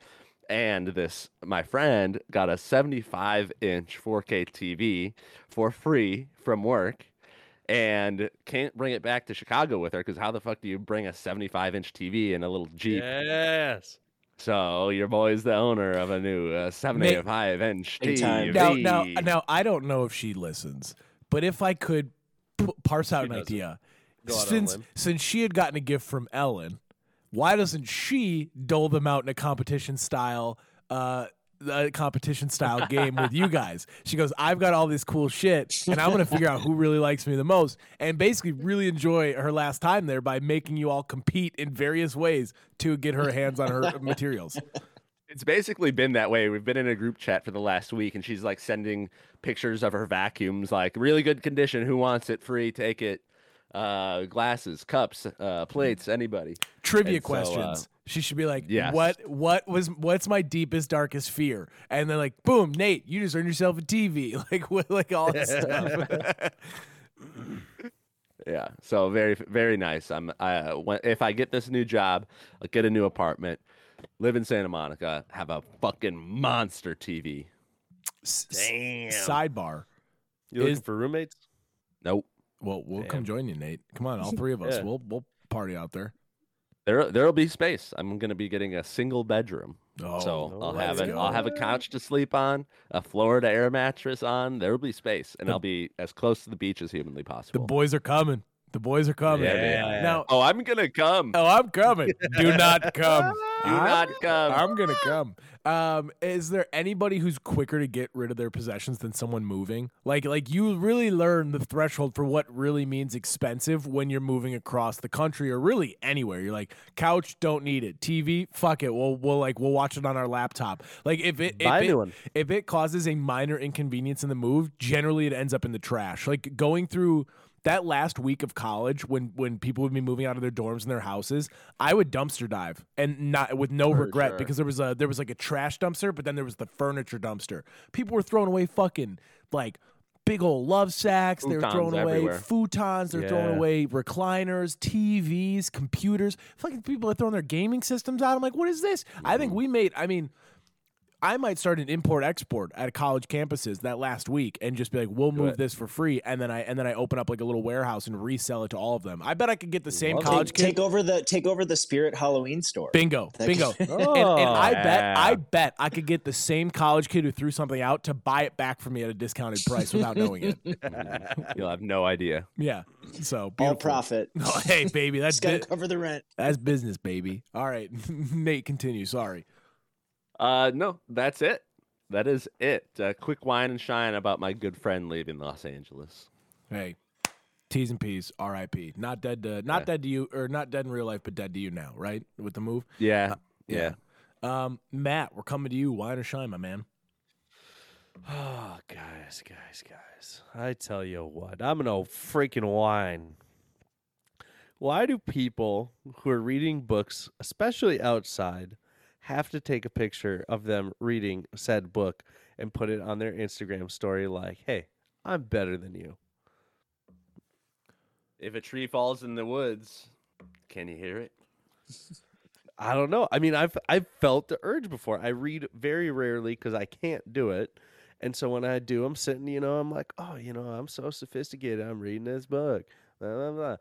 [0.49, 5.13] and this my friend got a 75 inch 4k tv
[5.47, 7.05] for free from work
[7.67, 10.77] and can't bring it back to chicago with her because how the fuck do you
[10.77, 13.97] bring a 75 inch tv in a little jeep Yes.
[14.37, 18.53] So your boy's the owner of a new uh, 75 inch TV.
[18.53, 20.93] Now, now, now, I don't know if she listens,
[21.29, 22.11] but if I could
[22.57, 23.41] p- parse out She an doesn't.
[23.47, 23.79] idea,
[24.25, 24.85] Go out on a since limb.
[24.95, 26.79] since she had gotten a gift from Ellen,
[27.31, 30.59] why doesn't she dole them out in a competition style?
[30.89, 31.27] Uh,
[31.69, 33.87] a competition style game with you guys.
[34.05, 36.99] She goes, I've got all this cool shit, and I'm gonna figure out who really
[36.99, 40.89] likes me the most, and basically really enjoy her last time there by making you
[40.89, 44.59] all compete in various ways to get her hands on her materials.
[45.27, 46.49] It's basically been that way.
[46.49, 49.09] We've been in a group chat for the last week, and she's like sending
[49.41, 51.85] pictures of her vacuums, like really good condition.
[51.85, 52.41] Who wants it?
[52.41, 53.21] Free, take it.
[53.73, 56.55] Uh, glasses, cups, uh, plates, anybody.
[56.83, 57.89] trivia And so, uh, questions.
[58.07, 58.93] She should be like, yes.
[58.93, 59.17] "What?
[59.27, 59.87] What was?
[59.89, 63.81] What's my deepest, darkest fear?" And then like, boom, Nate, you just earned yourself a
[63.81, 64.33] TV.
[64.51, 66.51] Like, what, like all this stuff.
[68.47, 68.67] Yeah.
[68.83, 70.11] So very, very nice.
[70.11, 70.31] I'm.
[70.39, 72.27] I uh, when, if I get this new job,
[72.61, 73.59] I'll get a new apartment,
[74.19, 77.47] live in Santa Monica, have a fucking monster TV.
[78.23, 79.11] S- s- Damn.
[79.11, 79.85] Sidebar.
[80.51, 81.35] You looking is- for roommates?
[82.03, 82.27] Nope.
[82.61, 83.81] Well, we'll come join you, Nate.
[83.95, 84.75] Come on, all three of us.
[84.75, 84.83] Yeah.
[84.83, 86.13] We'll we'll party out there.
[86.85, 87.93] There, there'll be space.
[87.97, 89.75] I'm gonna be getting a single bedroom.
[90.03, 91.17] Oh, so I'll have an.
[91.17, 94.59] I'll have a couch to sleep on, a Florida air mattress on.
[94.59, 97.23] There will be space, and The- I'll be as close to the beach as humanly
[97.23, 97.59] possible.
[97.61, 98.43] The boys are coming.
[98.71, 99.45] The boys are coming.
[99.45, 100.03] Yeah, man.
[100.03, 101.31] Now, oh, I'm gonna come.
[101.33, 102.11] oh, I'm coming.
[102.37, 103.33] Do not come.
[103.65, 104.53] Do I'm- not come.
[104.53, 105.35] I'm gonna come.
[105.65, 109.89] Um, is there anybody who's quicker to get rid of their possessions than someone moving?
[110.03, 114.53] Like, like you really learn the threshold for what really means expensive when you're moving
[114.53, 116.39] across the country or really anywhere.
[116.39, 117.99] You're like, couch, don't need it.
[117.99, 118.93] TV, fuck it.
[118.93, 120.83] We'll we'll like we'll watch it on our laptop.
[121.03, 121.65] Like if it if
[122.09, 125.71] it, if it causes a minor inconvenience in the move, generally it ends up in
[125.71, 126.27] the trash.
[126.27, 127.25] Like going through
[127.65, 130.83] that last week of college when when people would be moving out of their dorms
[130.83, 131.49] and their houses,
[131.79, 134.37] I would dumpster dive and not with no regret sure.
[134.37, 136.67] because there was a there was like a trash dumpster, but then there was the
[136.67, 137.63] furniture dumpster.
[137.91, 139.19] People were throwing away fucking
[139.51, 139.79] like
[140.25, 141.43] big old love sacks.
[141.43, 142.39] they were Futons throwing away everywhere.
[142.39, 143.11] futons.
[143.11, 146.37] They're throwing away recliners, TVs, computers.
[146.57, 148.35] Fucking people are throwing their gaming systems out.
[148.35, 149.05] I'm like, what is this?
[149.23, 149.57] I think mm-hmm.
[149.57, 149.93] we made.
[149.95, 150.29] I mean.
[151.25, 154.99] I might start an import export at college campuses that last week and just be
[154.99, 155.57] like, we'll move it.
[155.57, 158.07] this for free, and then I and then I open up like a little warehouse
[158.07, 159.21] and resell it to all of them.
[159.23, 160.27] I bet I could get the same Love it.
[160.27, 160.63] college Take, kid.
[160.75, 162.89] take over the take over the Spirit Halloween store.
[162.93, 163.73] Bingo, That bingo.
[163.73, 167.23] could- and, and oh, I bet, I bet I could get the same college kid
[167.23, 170.15] who threw something out to buy it back for me at a discounted price without
[170.17, 170.59] knowing it.
[171.55, 172.47] You'll have no idea.
[172.57, 172.83] Yeah.
[173.21, 173.77] So All beautiful.
[173.81, 174.29] profit.
[174.39, 176.23] Oh, hey, baby, that's Just gotta cover the rent.
[176.37, 177.43] that's business, baby.
[177.53, 179.05] All right, Nate, continue.
[179.05, 179.45] Sorry.
[180.39, 181.63] Uh, no, that's it.
[182.09, 182.87] That is it.
[182.99, 186.29] Uh, quick wine and shine about my good friend leaving Los Angeles.
[186.69, 186.95] Hey,
[187.69, 188.93] T's and P's, R.I.P.
[188.95, 189.85] Not dead to not Yeah.
[189.85, 192.23] dead to you, or not dead in real life, but dead to you now, right?
[192.37, 192.85] With the move.
[192.99, 193.35] Yeah,
[193.67, 193.93] yeah.
[194.43, 195.91] Um, Matt, we're coming to you.
[195.91, 196.85] Wine or shine, my man.
[198.29, 200.41] Oh, guys, guys, guys.
[200.53, 203.35] I tell you what, I'm gonna freaking whine.
[204.77, 208.75] Why do people who are reading books, especially outside,
[209.25, 212.21] have to take a picture of them reading said book
[212.59, 214.85] and put it on their Instagram story like, hey,
[215.25, 216.17] I'm better than you?
[218.37, 220.09] If a tree falls in the woods,
[220.69, 221.31] can you hear it?
[222.77, 223.27] I don't know.
[223.31, 225.19] I mean, I've I've felt the urge before.
[225.19, 227.79] I read very rarely because I can't do it,
[228.21, 229.47] and so when I do, I'm sitting.
[229.47, 231.79] You know, I'm like, oh, you know, I'm so sophisticated.
[231.79, 232.83] I'm reading this book.
[233.19, 233.77] Blah, blah, blah.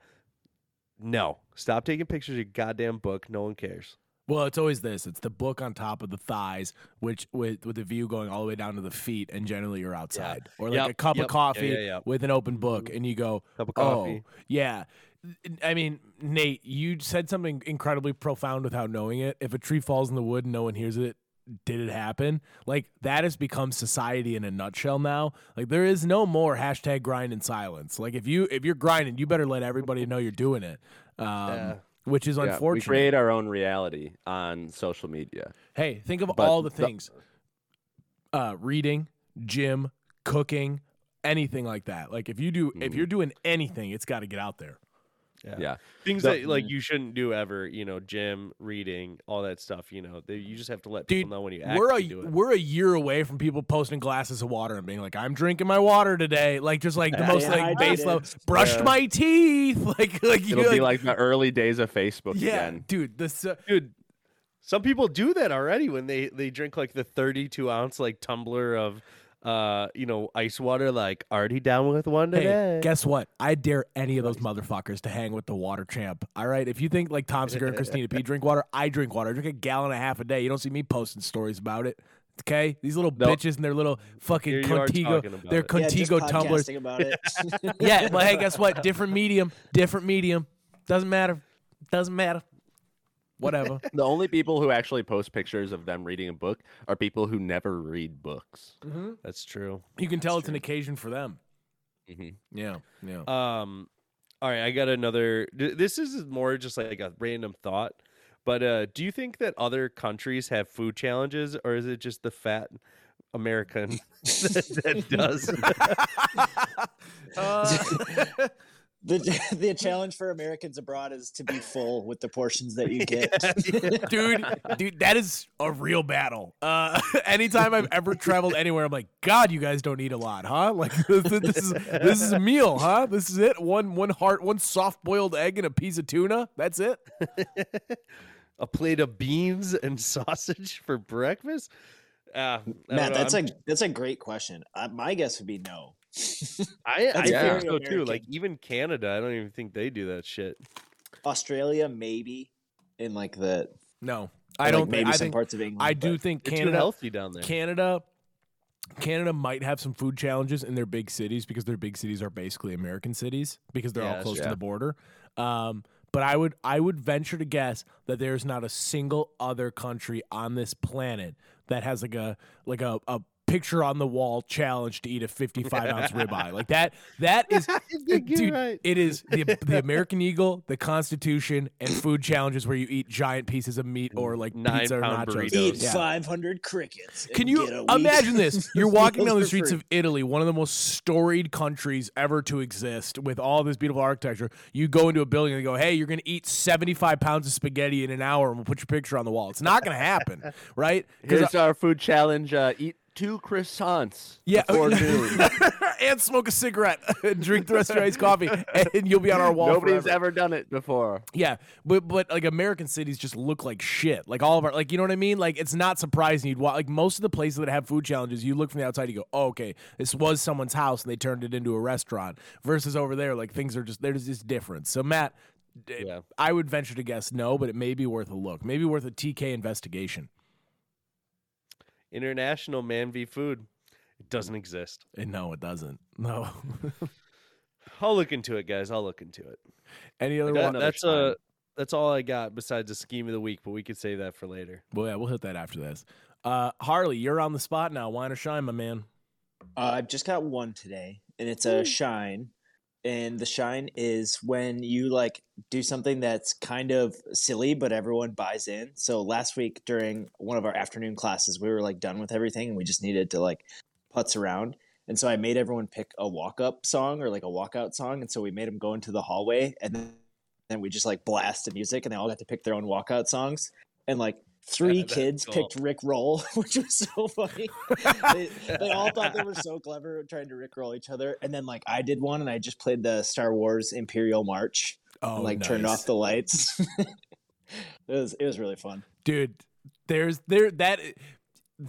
[0.98, 3.28] No, stop taking pictures of your goddamn book.
[3.28, 3.96] No one cares.
[4.26, 5.06] Well, it's always this.
[5.06, 8.40] It's the book on top of the thighs, which with with the view going all
[8.42, 11.16] the way down to the feet, and generally you're outside, or like Yep, a cup
[11.16, 12.00] yep, of coffee yeah, yeah.
[12.04, 14.84] with an open book, and you go, Cup of "Oh, yeah."
[15.62, 19.36] I mean, Nate, you said something incredibly profound without knowing it.
[19.40, 21.16] If a tree falls in the wood and no one hears it,
[21.64, 22.40] did it happen?
[22.66, 25.32] Like that has become society in a nutshell now.
[25.56, 27.98] Like there is no more hashtag grind in silence.
[27.98, 30.80] Like if you if you're grinding, you better let everybody know you're doing it.
[31.18, 31.74] Um, Yeah.
[32.04, 35.52] Which is Yeah, we create our own reality on social media.
[35.74, 37.10] Hey, think of But all the the- things
[38.32, 39.08] uh, reading,
[39.46, 39.90] gym,
[40.24, 40.80] cooking,
[41.22, 42.12] anything like that.
[42.12, 42.96] Like if you do, if Mhm.
[42.96, 44.78] you're doing anything, it's got to get out there.
[45.58, 45.76] Yeah.
[46.04, 47.66] Things The- that like you shouldn't do ever.
[47.66, 49.92] You know, gym, reading, all that stuff.
[49.92, 52.02] You know, they, you just have to let Dude, people know when you we're a
[52.02, 52.30] do it.
[52.30, 55.66] we're a year away from people posting glasses of water and being like, "I'm drinking
[55.66, 58.22] my water today." Like just like the most Yeah, like I base level.
[58.46, 58.82] Brushed Yeah.
[58.84, 59.78] my teeth.
[59.98, 62.84] Like like you It'll be like the early days of Facebook yeah, again.
[62.88, 63.18] dude.
[63.18, 63.92] This uh, dude
[64.66, 68.74] some people do that already when they they drink like the 32 ounce like tumbler
[68.74, 69.02] of
[69.44, 70.90] uh, you know, ice water.
[70.90, 72.80] Like, already down with one Hey, today.
[72.82, 73.28] guess what?
[73.38, 76.24] I dare any of those motherfuckers to hang with the water champ.
[76.34, 76.66] All right.
[76.66, 79.30] If you think like Tom Segura and Christina P drink water, I drink water.
[79.30, 80.40] I drink a gallon and a half a day.
[80.40, 81.98] You don't see me posting stories about it.
[82.40, 83.38] Okay, these little Nope.
[83.38, 85.66] bitches and their little fucking Here you are Contigo, their it.
[85.72, 86.66] Yeah, Contigo tumblers.
[86.66, 87.14] podcasting about it.
[87.80, 88.82] yeah, but hey, guess what?
[88.82, 90.48] Different medium, different medium.
[90.86, 91.40] Doesn't matter.
[91.92, 92.42] Doesn't matter.
[93.44, 93.78] Whatever.
[93.92, 97.38] The only people who actually post pictures of them reading a book are people who
[97.38, 98.78] never read books.
[99.22, 99.82] That's true.
[99.98, 101.38] You can tell it's an occasion for them.
[102.08, 103.22] hmm Yeah, yeah.
[103.26, 103.88] Um,
[104.42, 105.46] all right, I got another.
[105.52, 107.92] This is more just like a random thought,
[108.44, 112.22] but uh, do you think that other countries have food challenges, or is it just
[112.22, 112.68] the fat
[113.32, 115.50] American that, that does?
[119.04, 119.18] the
[119.52, 123.30] the challenge for Americans abroad is to be full with the portions that you get.
[124.10, 124.44] dude,
[124.78, 126.54] dude, that is a real battle.
[126.62, 130.46] Uh, anytime I've ever traveled anywhere, I'm like, God, you guys don't eat a lot,
[130.46, 130.72] huh?
[130.72, 133.06] Like this, this is this is a meal, huh?
[133.06, 133.60] This is it.
[133.60, 136.48] One one heart, one soft boiled egg and a piece of tuna.
[136.56, 136.98] That's it.
[138.58, 141.70] a plate of beans and sausage for breakfast?
[142.34, 142.58] Uh,
[142.90, 144.64] I Matt, that's I'm- a that's a great question.
[144.74, 145.94] Uh, my guess would be no.
[146.86, 148.04] I, I that's think so too.
[148.04, 150.56] Like even Canada, I don't even think they do that shit.
[151.24, 152.50] Australia, maybe
[152.98, 153.68] in like the
[154.00, 154.90] No, I don't.
[154.90, 155.82] maybe think, some think parts of England.
[155.86, 157.42] I do think They're too Canada, healthy down there.
[157.42, 158.02] Canada,
[159.00, 162.30] Canada might have some food challenges in their big cities because their big cities are
[162.30, 164.96] basically American cities because they're Yeah, all that's close to the border.
[165.36, 169.72] Um, but I would I would venture to guess that there's not a single other
[169.72, 171.34] country on this planet
[171.66, 175.28] that has like a like a, a picture on the wall challenge to eat a
[175.28, 177.66] 55 ounce ribeye like that that is,
[178.06, 178.80] dude, right.
[178.82, 183.46] it is the, the american eagle the constitution and food challenges where you eat giant
[183.46, 185.52] pieces of meat or like Nine pizza or nachos burritos.
[185.54, 185.92] Eat Yeah.
[185.92, 187.26] 500 crickets.
[187.34, 188.70] Can you get a week imagine this?
[188.74, 192.60] You're walking down the streets of Italy, one of the most storied countries ever to
[192.60, 194.50] exist, with all this beautiful architecture.
[194.72, 197.46] You go into a building and they go, "Hey, you're going to eat 75 pounds
[197.46, 199.84] of spaghetti in an hour, and we'll put your picture on the wall." It's not
[199.84, 200.42] going to happen,
[200.76, 201.06] right?
[201.28, 204.62] 'Cause Here's our food challenge: uh, eat two croissants Yeah.
[204.66, 205.38] before noon.
[206.00, 208.48] and smoke a cigarette and drink the rest of your iced coffee,
[208.94, 209.68] and you'll be on our wall.
[209.68, 210.10] Nobody's forever.
[210.26, 211.22] ever done it before.
[211.32, 214.26] Yeah, but but like American cities just look like shit.
[214.28, 215.38] Like all of our like you know what I mean.
[215.38, 218.44] Like it's not surprising you'd wa- like most of the places that have food challenges.
[218.44, 221.16] You look from the outside, you go, oh, okay, this was someone's house and they
[221.16, 222.38] turned it into a restaurant.
[222.64, 224.90] Versus over there, like things are just there's this difference.
[224.90, 225.34] So Matt,
[225.88, 226.20] Yeah.
[226.38, 228.64] I would venture to guess no, but it may be worth a look.
[228.64, 230.28] Maybe worth a TK investigation.
[232.14, 233.66] International Man v Food.
[234.20, 235.04] It doesn't exist.
[235.18, 235.98] And no, it doesn't.
[236.16, 236.48] No.
[238.00, 238.90] I'll look into it, guys.
[238.90, 239.58] I'll look into it.
[240.20, 240.78] Any other That- one?
[240.80, 241.30] that's time.
[241.32, 241.34] uh
[241.76, 244.36] that's all I got besides the scheme of the week, but we could save that
[244.36, 244.84] for later.
[244.92, 246.04] Well, yeah, we'll hit that after this.
[246.44, 248.10] Uh, Harley, you're on the spot now.
[248.10, 249.02] Wine or shine, my man.
[249.76, 252.50] Uh, I've just got one today, and it's a shine.
[253.04, 258.30] And the shine is when you like do something that's kind of silly, but everyone
[258.30, 258.92] buys in.
[258.94, 262.68] So last week during one of our afternoon classes, we were like done with everything,
[262.68, 263.64] and we just needed to like
[264.16, 264.76] putz around.
[265.06, 268.22] And so I made everyone pick a walk up song or like a walkout song.
[268.22, 271.74] And so we made them go into the hallway, and then, we just like blasted
[271.74, 273.70] music, and they all got to pick their own walkout songs.
[274.08, 275.54] And like three That's kids cool.
[275.54, 277.68] picked Rick Roll, which was so funny.
[278.32, 278.48] they,
[278.78, 281.36] they all thought they were so clever trying to rickroll each other.
[281.42, 284.98] And then like I did one and I just played the Star Wars Imperial March
[285.22, 286.78] Oh, and like turned off the lights.
[286.98, 287.06] it
[288.08, 289.04] was it was really fun.
[289.24, 289.54] dude
[290.06, 291.00] there's there that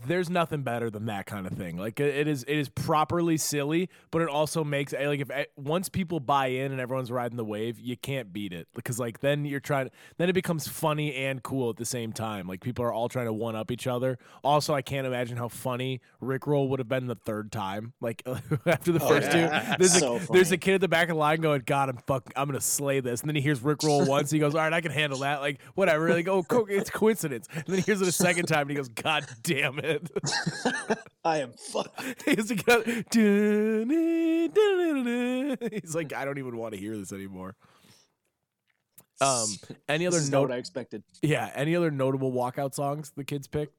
[0.07, 1.77] there's nothing better than that kind of thing.
[1.77, 5.45] Like it is it is properly silly but it also makes eh, like if eh,
[5.55, 8.67] once people buy in and everyone's riding the wave you can't beat it.
[8.75, 12.47] Because like then you're trying then it becomes funny and cool at the same time.
[12.47, 14.17] Like people are all trying to one up each other.
[14.43, 18.21] Also i can't imagine how funny rickroll would have been the third time like
[18.65, 19.75] after the Oh, first yeah.
[19.75, 21.89] two there's So a there's a kid at the back of the line going god
[21.89, 23.21] i'm fuck i'm gonna slay this.
[23.21, 25.39] And then he hears rickroll once he goes all right i can handle that.
[25.41, 26.09] Like whatever.
[26.11, 27.47] Like oh it's coincidence.
[27.53, 29.84] And then he hears it a second time and he goes god damn it
[31.23, 32.23] I am fucked.
[32.25, 32.65] he's like,
[35.73, 37.55] he's like i don't even want to hear this anymore
[39.21, 39.47] um
[39.87, 41.01] any other This is not what I expected.
[41.21, 43.73] yeah any other notable walkout songs the kids picked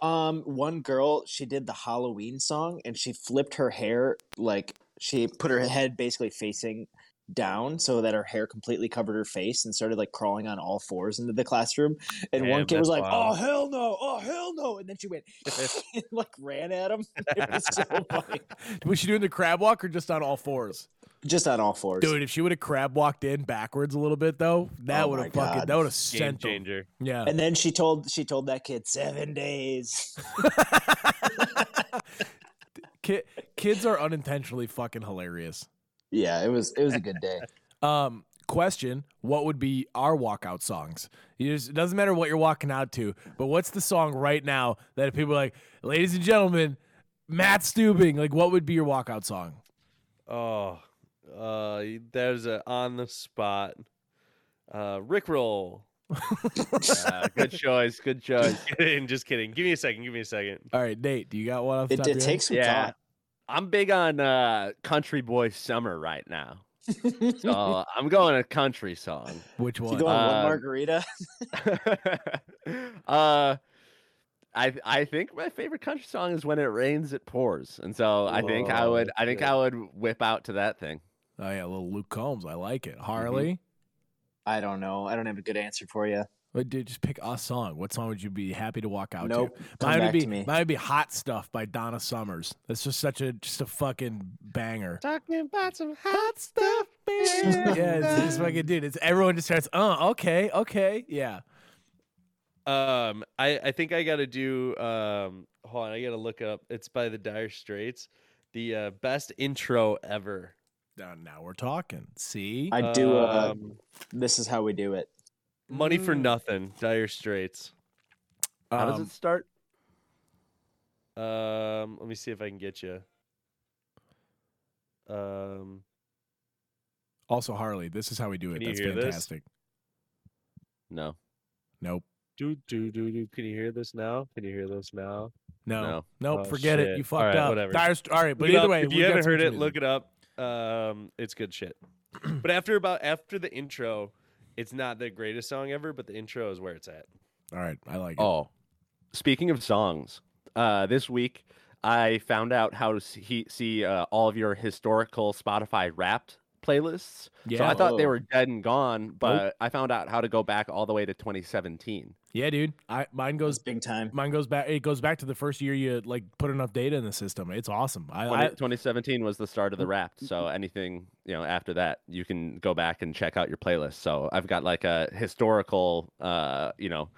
[0.00, 5.26] Um, one girl, she did the Halloween song and she flipped her hair like she
[5.26, 6.86] put her head basically facing
[7.34, 10.78] down so that her hair completely covered her face and started like crawling on all
[10.78, 11.96] fours into the classroom.
[12.32, 13.32] And one kid was like, oh, wild.
[13.32, 13.96] "Oh hell no!
[14.00, 15.24] Oh hell no!" And then she went
[15.94, 17.04] and like ran at him.
[17.36, 18.40] It was so funny.
[18.86, 20.88] was she doing the crab walk or just on all fours
[21.26, 22.00] Just on all fours.
[22.02, 25.08] dude if she would have crab walked in backwards a little bit though that Oh
[25.08, 26.50] would have fucking that would have Game sent them.
[26.50, 26.86] changer.
[27.00, 30.16] yeah And then she told she told that kid seven days.
[33.02, 33.22] Ki-
[33.56, 35.66] kids are unintentionally fucking hilarious.
[36.10, 37.40] Yeah, it was it was a good day.
[37.80, 41.08] Um, question: What would be our walkout songs?
[41.36, 44.44] You just, it doesn't matter what you're walking out to, but what's the song right
[44.44, 46.76] now that people are like, ladies and gentlemen,
[47.28, 48.16] Matt Stubing?
[48.16, 49.52] Like, what would be your walkout song?
[50.26, 50.80] Oh,
[51.38, 53.74] uh, there's a on the spot.
[54.72, 55.82] Uh, Rickroll.
[57.06, 58.00] Uh, good choice.
[58.00, 58.56] Good choice.
[59.06, 59.52] just kidding.
[59.52, 60.02] Give me a second.
[60.02, 60.58] Give me a second.
[60.72, 62.46] All right, Nate, do you got one off the It, top of it your takes
[62.48, 62.86] some Yeah.
[62.86, 62.96] thought.
[63.48, 66.64] I'm big on uh, country boy summer right now.
[67.36, 67.52] So
[67.96, 69.44] I'm going a country song.
[69.58, 69.64] head?
[69.64, 69.98] Which You one?
[69.98, 71.04] go on one Uh, margarita.
[73.06, 73.56] uh
[74.54, 77.78] I I think my favorite country song is when it rains it pours.
[77.82, 79.42] And so I think I Oh, would I think good.
[79.42, 81.00] I would whip out to that thing.
[81.38, 82.44] oh yeah, little Luke Combs.
[82.46, 82.94] I like Mm-hmm.
[82.96, 82.98] it.
[82.98, 83.60] Harley.
[84.46, 85.06] I don't know.
[85.06, 86.24] I don't have a good answer for you.
[86.58, 87.76] But dude, just pick a song.
[87.76, 89.56] What song would you be happy to walk out Nope.
[89.56, 89.62] to?
[89.78, 90.44] Come Mine would be to me.
[90.44, 92.52] mine would be "Hot Stuff" by Donna Summers.
[92.66, 94.98] That's just such a just a fucking banger.
[95.00, 97.28] Talking about some Hot stuff, baby.
[97.78, 98.82] yeah, it's just fucking dude.
[98.82, 99.68] It's everyone just starts.
[99.72, 101.42] Oh, okay, okay, yeah.
[102.66, 104.76] Um, I I think I got to do.
[104.78, 106.62] Um, hold on, I got to look up.
[106.70, 108.08] It's by the Dire Straits.
[108.52, 110.56] The uh, best intro ever.
[110.96, 112.08] Now, now we're talking.
[112.16, 113.16] See, I do.
[113.16, 113.76] Uh, Um,
[114.12, 115.08] this is how we do it.
[115.68, 116.20] Money for Mm.
[116.22, 116.74] nothing.
[116.80, 117.72] Dire Straits.
[118.70, 119.46] How does Um, it start?
[121.16, 123.02] Um, let me see if I can get you.
[125.08, 125.82] Um,
[127.28, 127.88] also Harley.
[127.88, 128.54] This is how we do it.
[128.54, 129.04] Can you That's hear this?
[129.04, 129.42] fantastic.
[130.90, 131.16] No.
[131.80, 132.04] Nope.
[132.36, 133.26] do do do do.
[133.28, 134.28] Can you hear this now?
[134.34, 135.32] Can you hear this now?
[135.66, 135.82] No.
[135.82, 136.04] No.
[136.20, 136.40] Nope.
[136.40, 136.96] Oh, forget it.
[136.96, 137.48] You All fucked right, up.
[137.50, 137.72] whatever.
[137.72, 138.70] Dire St- all right, but Look it either up.
[138.70, 139.60] way, if we you got haven't some heard it, music.
[139.60, 140.12] look it up.
[140.38, 141.76] Um, it's good shit.
[142.42, 144.12] but after about after the intro,
[144.58, 147.06] it's not the greatest song ever, but the intro is where it's at.
[147.52, 148.22] All right, I like it.
[148.22, 148.48] Oh.
[149.12, 150.20] Speaking of songs,
[150.56, 151.46] uh this week
[151.84, 157.24] I found out how to see, see uh, all of your historical Spotify Wrapped playlists.
[157.24, 157.68] So Yeah.
[157.70, 158.08] I thought they Oh.
[158.08, 161.06] were dead and gone, but I found out how to go back all the way
[161.06, 162.14] to 2017.
[162.34, 162.74] Yeah, dude.
[162.88, 164.10] I mine It's goes big time.
[164.12, 164.68] mine goes back.
[164.68, 167.50] It goes back to the first year you like put enough data in the system.
[167.50, 168.06] It's awesome.
[168.12, 170.54] I, 20, I 2017 was the start of the mm, Wrapped, mm, so mm.
[170.54, 173.94] anything you know after that, you can go back and check out your playlist.
[173.94, 177.08] So I've got like a historical, uh, you know,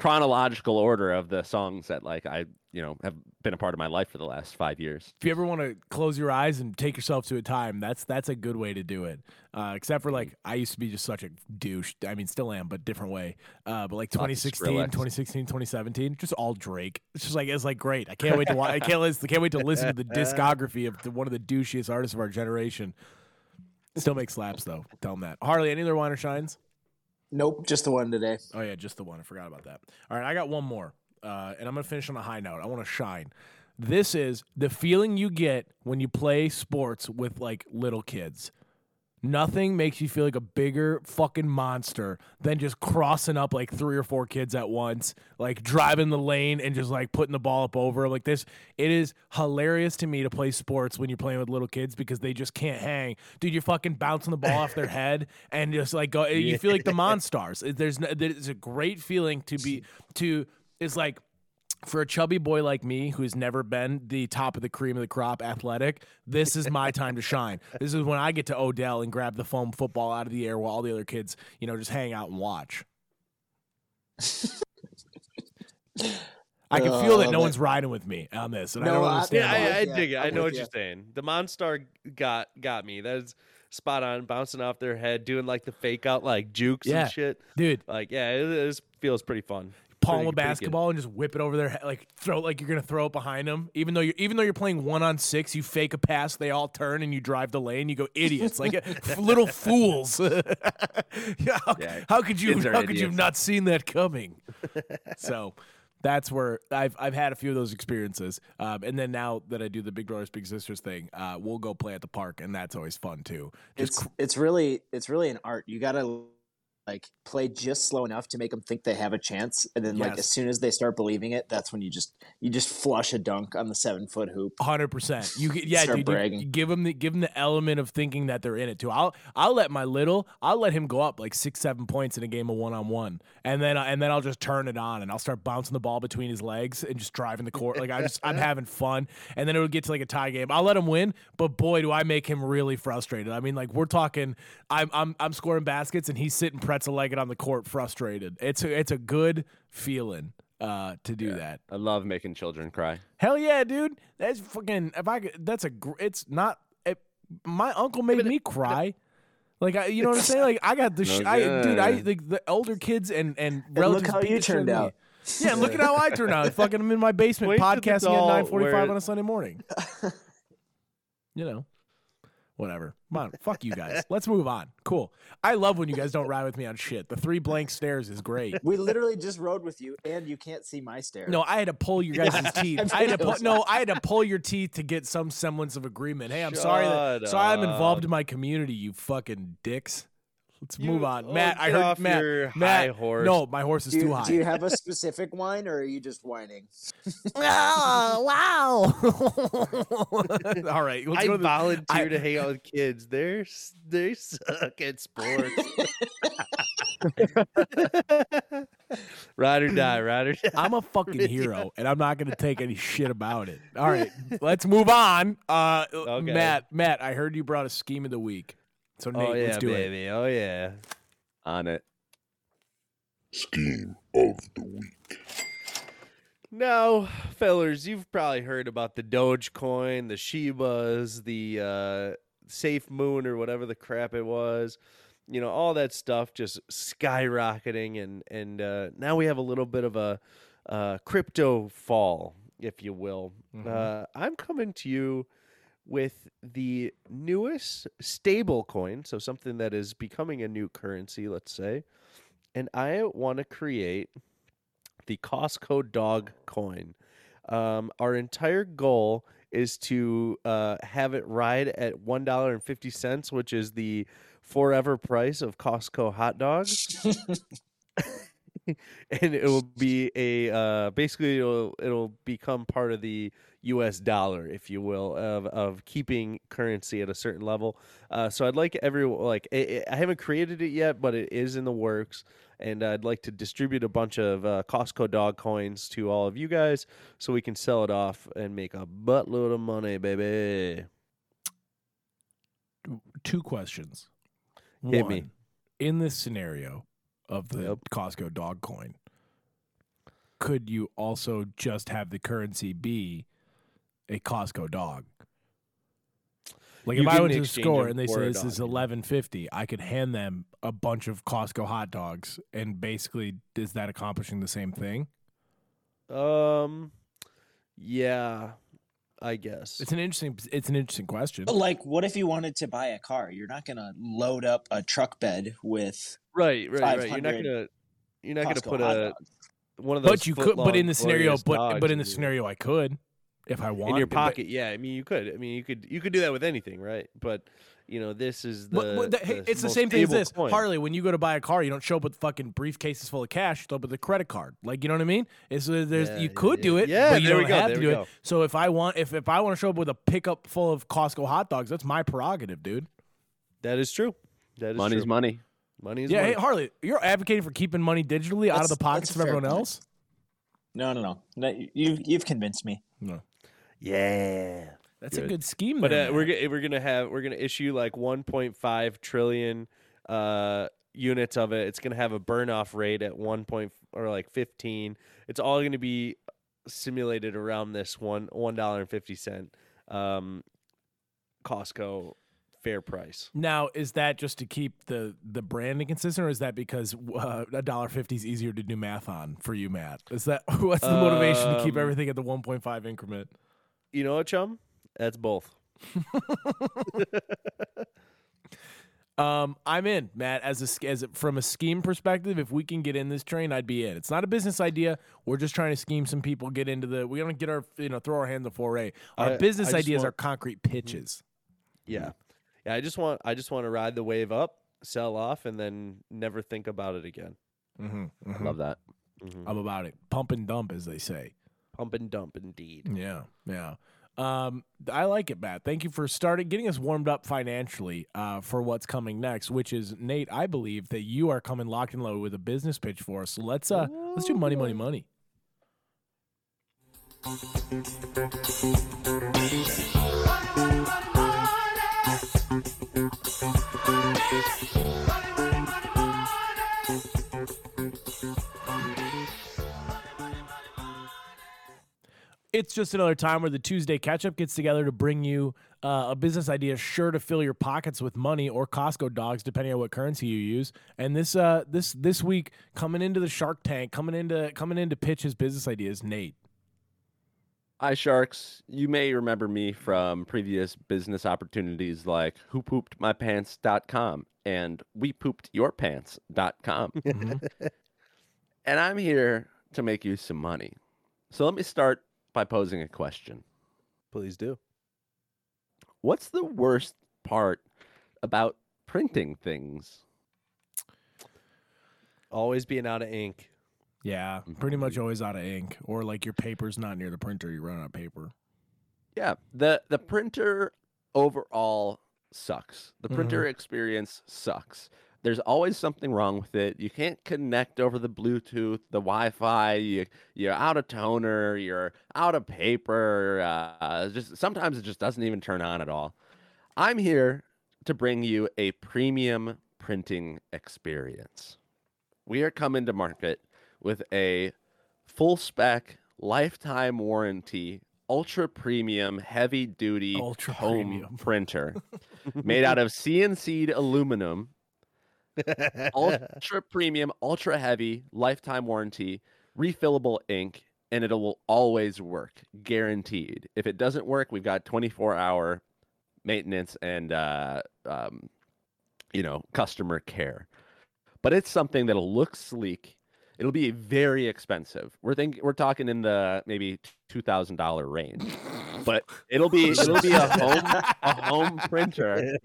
[0.00, 3.78] chronological order of the songs that like I, you know, have been a part of
[3.78, 5.12] my life for the last five years.
[5.20, 8.04] if you ever want to close your eyes and take yourself to a time, that's
[8.04, 9.20] that's a good way to do it.
[9.52, 11.94] Uh, except for like I used to be just such a douche.
[12.06, 13.36] I mean, still am, but different way.
[13.66, 17.02] Uh, but like Lots 2016, 2016, 2017, just all Drake.
[17.14, 18.08] It's just like it's like great.
[18.08, 18.70] I can't wait to watch.
[18.70, 19.28] I can't listen.
[19.28, 22.20] Can't wait to listen to the discography of the, one of the douchiest artists of
[22.20, 22.94] our generation.
[23.96, 24.86] Still make slaps though.
[25.02, 25.36] Tell them that.
[25.42, 26.56] Harley, any other wine or shines?
[27.32, 28.38] Nope, just the one today.
[28.54, 29.20] Oh yeah, just the one.
[29.20, 29.80] I forgot about that.
[30.10, 32.60] All right, I got one more, uh, and I'm gonna finish on a high note.
[32.62, 33.32] I want to shine.
[33.78, 38.50] This is the feeling you get when you play sports with like little kids.
[39.22, 43.96] Nothing makes you feel like a bigger fucking monster than just crossing up like three
[43.96, 47.64] or four kids at once, like driving the lane and just like putting the ball
[47.64, 48.08] up over.
[48.08, 48.46] like this.
[48.78, 52.20] It is hilarious to me to play sports when you're playing with little kids because
[52.20, 53.16] they just can't hang.
[53.40, 56.26] Dude, you're fucking bouncing the ball off their head and just like go.
[56.26, 57.62] You feel like the Monstars.
[57.62, 59.82] It- There's no, there's a great feeling to be
[60.14, 60.46] to.
[60.80, 61.20] It's like
[61.86, 65.00] for a chubby boy like me who's never been the top of the cream of
[65.00, 67.60] the crop athletic, this is my time to shine.
[67.80, 70.46] This is when I get to Odell and grab the foam football out of the
[70.46, 72.84] air while all the other kids, you know, just hang out and watch.
[76.72, 78.88] I can feel that Oh, no that- one's riding with me on this, and I
[78.92, 79.44] don't I- understand.
[79.44, 79.52] Yeah.
[79.52, 80.16] I, I Yeah, dig it.
[80.16, 80.58] I I'm know what ya.
[80.60, 81.06] you're saying.
[81.14, 83.00] The Monstar got got me.
[83.00, 83.34] That's
[83.70, 87.02] spot on, bouncing off their head, doing like the fake out like jukes Yeah.
[87.02, 87.40] and shit.
[87.56, 87.82] dude.
[87.88, 89.72] Like, yeah, it, it feels pretty fun.
[90.00, 92.60] Palm Pretty- a basketball and just whip it over their head, like throw it like
[92.60, 93.70] you're gonna throw it behind them.
[93.74, 96.50] Even though you're even though you're playing one on six, you fake a pass, they
[96.50, 97.88] all turn and you drive the lane.
[97.88, 98.72] You go idiots, like
[99.18, 100.20] little fools.
[101.38, 103.86] Yeah, how, Yeah, how could you kids are how could you have not seen that
[103.86, 104.36] coming?
[105.16, 105.54] so.
[106.02, 109.60] That's where I've I've had a few of those experiences, um, and then now that
[109.60, 112.40] I do the Big Brothers Big Sisters thing, uh, we'll go play at the park,
[112.40, 113.52] and that's always fun too.
[113.76, 115.64] Just It's it's really it's really an art.
[115.66, 116.22] You gotta
[116.90, 119.96] like play just slow enough to make them think they have a chance, and then
[119.96, 123.12] like as soon as they start believing it, that's when you just you just flush
[123.12, 124.54] a dunk on the seven foot hoop.
[124.60, 125.32] Hundred percent.
[125.38, 126.32] You yeah, Start dude.
[126.32, 128.90] you- give them the give them the element of thinking that they're in it too.
[128.90, 132.24] I'll I'll let my little I'll let him go up like six seven points in
[132.24, 135.02] a game of one on one, and then and then I'll just turn it on
[135.02, 137.78] and I'll start bouncing the ball between his legs and just driving the court.
[137.78, 140.48] Like I just I'm having fun, and then it'll get to like a tie game.
[140.50, 143.32] I'll let him win, but boy, do I make him really frustrated.
[143.32, 144.34] I mean, like we're talking,
[144.68, 148.36] I'm I'm I'm scoring baskets and he's sitting pretzel legged on the court, frustrated.
[148.40, 150.32] It's a, it's a good feeling.
[150.60, 151.60] uh, to do that.
[151.70, 153.00] I love making children cry.
[153.16, 153.98] Hell yeah, dude.
[154.18, 154.92] That's fucking.
[154.96, 155.70] If I could, that's a.
[155.70, 156.58] gr- It's not.
[156.84, 156.98] It,
[157.44, 158.94] my uncle made me cry.
[159.60, 160.42] Like I, you know what I'm saying?
[160.42, 161.78] Like I got the, sh- I, dude.
[161.78, 164.72] I like the older kids and and And look relatives how you turned me.
[164.72, 164.94] out.
[165.38, 166.50] Yeah, look at how I turned out.
[166.54, 169.62] Fucking, I'm in my basement Wait podcasting at doll 9:45 where- on a Sunday morning.
[171.34, 171.64] you know,
[172.56, 172.94] whatever.
[173.12, 174.04] Come on, fuck you guys.
[174.08, 174.66] Let's move on.
[174.84, 175.12] Cool.
[175.42, 177.08] I love when you guys don't ride with me on shit.
[177.08, 178.54] The three blank stares is great.
[178.62, 181.26] We literally just rode with you, and you can't see my stare.
[181.26, 182.94] No, I had to pull your guys' Yeah, teeth.
[182.94, 185.30] I I had to pull, no, I had to pull your teeth to get some
[185.30, 186.32] semblance of agreement.
[186.32, 190.06] Hey, I'm sorry that Shut sorry I'm involved in my community, you fucking dicks.
[190.62, 191.24] Let's You- move on.
[191.26, 192.20] oh, Matt, I heard off Matt.
[192.22, 193.24] your Matt, high horse.
[193.24, 194.24] No, my horse is do, too you, high.
[194.26, 196.66] do you have a specific wine, or are you just whining?
[197.34, 198.92] oh, wow.
[200.70, 203.06] All right, let's I go to the- volunteer I- to hang out with kids.
[203.06, 203.46] They're
[203.88, 205.50] they suck at sports.
[209.36, 210.50] ride or die, ride or die.
[210.54, 213.60] I'm a fucking hero, and I'm not going to take any shit about it.
[213.76, 215.36] All right, let's move on.
[215.48, 216.32] Uh, Okay.
[216.32, 218.56] Matt, Matt, I heard you brought a scheme of the week.
[219.00, 219.72] So Nate, oh yeah, let's do it.
[219.72, 220.08] baby.
[220.08, 220.72] Oh yeah.
[221.46, 221.82] On it.
[223.32, 225.18] Scheme of the week.
[226.50, 232.16] Now, fellers, you've probably heard about the Dogecoin, the Shibas, the uh,
[232.48, 234.76] Safe Moon, or whatever the crap it was.
[235.28, 239.66] You know, all that stuff just skyrocketing, and and uh, now we have a little
[239.66, 240.18] bit of a
[240.68, 243.32] uh, crypto fall, if you will.
[243.66, 245.26] Uh, I'm coming to you
[245.86, 251.84] with the newest stable coin, so something that is becoming a new currency, let's say.
[252.54, 254.10] And I want to create
[255.06, 256.94] the Costco dog coin.
[257.48, 262.90] Um, our entire goal is to uh, have it ride at one dollar and fifty
[262.90, 264.06] cents, which is the
[264.42, 267.04] forever price of Costco hot dogs.
[268.66, 274.00] and it will be a uh, basically it'll it'll become part of the U.S.
[274.00, 277.78] dollar, if you will, of of keeping currency at a certain level.
[278.10, 281.30] Uh, so I'd like everyone like i I I haven't created it yet, but it
[281.32, 282.24] is in the works,
[282.58, 286.36] and I'd like to distribute a bunch of uh, Costco dog coins to all of
[286.36, 286.86] you guys,
[287.18, 290.84] so we can sell it off and make a buttload of money, baby.
[293.24, 294.08] two questions.
[294.90, 295.24] Hit One, me.
[295.78, 296.86] In this scenario
[297.28, 297.78] of the Yep.
[297.90, 298.94] Costco dog coin,
[300.38, 303.26] could you also just have the currency be
[304.10, 305.04] a Costco dog?
[306.86, 308.58] Like You if I can went to the store and they for say this is
[308.58, 313.72] eleven fifty, I could hand them a bunch of Costco hot dogs, and basically, is
[313.74, 315.06] that accomplishing the same thing?
[316.08, 316.92] Um,
[317.76, 318.52] yeah,
[319.20, 319.80] I guess.
[319.80, 320.38] It's an interesting.
[320.50, 321.44] It's an interesting question.
[321.44, 323.30] But, like, what if you wanted to buy a car?
[323.30, 327.08] You're not gonna load up a truck bed with Right, right, right.
[327.10, 327.66] You're not gonna
[328.22, 329.30] you're not gonna put a dogs.
[329.76, 330.12] one of those.
[330.12, 330.56] But you could.
[330.56, 332.14] But in the scenario, but but in the and do it.
[332.14, 332.98] scenario, I could,
[333.50, 334.68] if I want in your but- pocket, yeah.
[334.70, 335.32] I mean, you could.
[335.34, 335.86] I mean, you could.
[335.90, 337.08] You could do that with anything, right?
[337.18, 337.42] But
[337.88, 338.76] you know, this is the.
[338.78, 340.32] Well, well, the- hey, it's the same thing as this.
[340.32, 340.50] coin.
[340.50, 343.10] Harley, when you go to buy a car, you don't show up with fucking briefcases
[343.10, 343.60] full of cash.
[343.62, 344.56] You show up with a credit card.
[344.62, 345.26] Like you know what I mean?
[345.50, 347.48] It's uh, there's Yeah, you yeah, could do it, Yeah, but you there we don't
[347.50, 348.02] go, have there to we do go.
[348.02, 348.08] it.
[348.22, 350.72] So if I want, if if I want to show up with a pickup full
[350.72, 352.86] of Costco hot dogs, that's my prerogative, dude.
[353.62, 354.14] That is true.
[354.58, 355.08] That is Money's true.
[355.08, 355.40] money.
[355.82, 356.32] Money is yeah, money.
[356.34, 359.52] hey Harley, you're advocating for keeping money digitally out of the pockets of everyone point.
[359.54, 359.80] else.
[360.74, 361.18] No, no, no.
[361.36, 362.82] no you you've convinced me.
[363.00, 363.22] No,
[363.80, 364.64] yeah.
[365.00, 365.28] that's a Good.
[365.30, 365.80] good scheme.
[365.80, 366.36] But there, uh, we're Matt.
[366.38, 369.66] gonna we're gonna have we're gonna issue like 1.5 trillion
[370.08, 371.68] uh units of it.
[371.68, 374.96] It's gonna have a burn off rate at one point or like 15.
[375.28, 376.16] It's all gonna be
[376.68, 379.56] simulated around this one one dollar and fifty cent
[379.88, 380.44] um
[381.44, 382.14] Costco
[382.62, 383.30] fair price.
[383.32, 387.46] Now, is that just to keep the the branding consistent, or is that because uh,
[387.52, 390.02] a dollar fifty is easier to do math on for you, Matt?
[390.10, 393.30] Is that what's the motivation to keep Um, everything at the one point five increment?
[393.92, 394.58] You know what, chum?
[394.98, 395.54] That's both.
[399.18, 400.42] Um, I'm in, Matt.
[400.42, 403.52] As a as a, from a scheme perspective, if we can get in this train,
[403.52, 403.94] I'd be in.
[403.96, 404.98] It's not a business idea.
[405.26, 407.06] We're just trying to scheme some people get into the.
[407.06, 408.92] We're gonna get our you know throw our hand in the foray.
[409.18, 411.22] Our I- business I ideas want- are concrete pitches.
[411.86, 412.12] Yeah.
[412.64, 415.60] Yeah, I just want I just want to ride the wave up, sell off, and
[415.60, 417.36] then never think about it again.
[417.78, 418.78] Mm-hmm, Love that.
[419.22, 419.44] Mhm.
[419.46, 419.96] I'm about it.
[420.08, 421.32] Pump and dump, as they say.
[421.76, 422.90] Pump and dump indeed.
[422.94, 423.74] Yeah, yeah.
[424.18, 425.62] Um, I like it, Matt.
[425.64, 429.50] Thank you for starting getting us warmed up financially uh, for what's coming next.
[429.50, 430.28] Which is Nate.
[430.30, 433.30] I believe that you are coming locked and loaded with a business pitch for us.
[433.30, 435.06] So let's uh let's do money, money, money.
[452.52, 456.08] It's just another time where the Tuesday catch up gets together to bring you uh,
[456.10, 459.78] a business idea sure to fill your pockets with money or Costco dogs, depending on
[459.78, 460.72] what currency you use.
[460.98, 464.90] And this uh, this this week, coming into the Shark Tank, coming into coming in
[464.90, 466.34] to pitch his business ideas, Nate.
[467.80, 468.64] Hi, Sharks.
[468.66, 476.92] You may remember me from previous business opportunities like whopoopedmypants.com and wepoopedyourpants.com.
[478.64, 480.72] and I'm here to make you some money.
[481.30, 482.02] So let me start
[482.32, 483.44] by posing a question.
[484.12, 484.58] Please do.
[486.00, 487.60] What's the worst part
[488.22, 488.56] about
[488.86, 490.04] printing things?
[492.30, 493.50] Always being out of ink.
[494.02, 494.54] Yeah, mm-hmm.
[494.54, 497.60] pretty much always out of ink, or like your paper's not near the printer, you
[497.60, 498.32] run out of paper.
[499.16, 500.72] Yeah, the the printer
[501.14, 502.00] overall
[502.32, 502.92] sucks.
[503.02, 503.50] The printer mm-hmm.
[503.50, 504.88] experience sucks.
[505.22, 506.80] There's always something wrong with it.
[506.80, 509.74] You can't connect over the Bluetooth, the Wi-Fi.
[509.74, 511.56] You you're out of toner.
[511.56, 513.40] You're out of paper.
[513.40, 516.14] Uh, just sometimes it just doesn't even turn on at all.
[516.76, 517.44] I'm here
[517.84, 521.58] to bring you a premium printing experience.
[522.26, 523.40] We are coming to market
[523.80, 524.52] with a
[525.06, 531.16] full spec, lifetime warranty, ultra premium, heavy duty Ultra home premium.
[531.18, 531.74] printer
[532.44, 534.48] made out of CNC'd aluminum,
[535.94, 539.22] ultra premium, ultra heavy, lifetime warranty,
[539.58, 543.48] refillable ink, and it will always work, guaranteed.
[543.56, 545.62] If it doesn't work, we've got 24 hour
[546.24, 548.28] maintenance and uh, um,
[549.12, 550.48] you know customer care.
[551.22, 552.96] But it's something that'll look sleek.
[553.40, 554.94] It'll be very expensive.
[555.00, 556.78] We're think we're talking in the maybe
[557.08, 558.22] two thousand dollar range,
[558.84, 562.36] but it'll be it'll be a home a home printer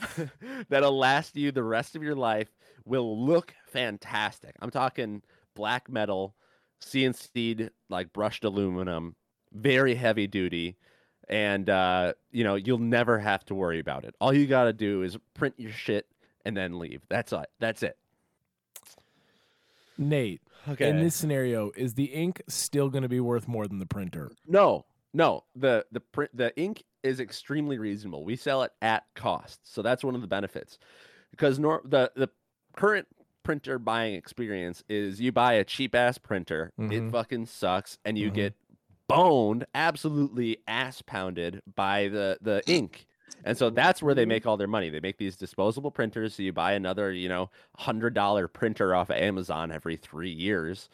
[0.70, 2.48] that'll last you the rest of your life.
[2.86, 4.56] Will look fantastic.
[4.62, 5.22] I'm talking
[5.54, 6.34] black metal,
[6.82, 9.16] CNC'd like brushed aluminum,
[9.52, 10.78] very heavy duty,
[11.28, 14.14] and uh, you know you'll never have to worry about it.
[14.18, 16.06] All you got to do is print your shit
[16.46, 17.02] and then leave.
[17.10, 17.50] That's it.
[17.60, 17.98] That's it.
[19.98, 20.88] Nate, Okay.
[20.88, 24.30] in this scenario, is the ink still going to be worth more than the printer?
[24.46, 25.44] No, no.
[25.56, 28.24] The the print the ink is extremely reasonable.
[28.24, 30.78] We sell it at cost, so that's one of the benefits.
[31.30, 32.28] Because nor the the
[32.76, 33.08] current
[33.42, 36.92] printer buying experience is you buy a cheap ass printer, Mhm.
[37.08, 38.34] it fucking sucks, and you Mhm.
[38.34, 38.54] get
[39.08, 43.06] boned, absolutely ass pounded by the the ink.
[43.44, 44.90] And so that's where they make all their money.
[44.90, 46.34] They make these disposable printers.
[46.34, 50.88] So you buy another, you know, hundred dollar printer off of Amazon every three years.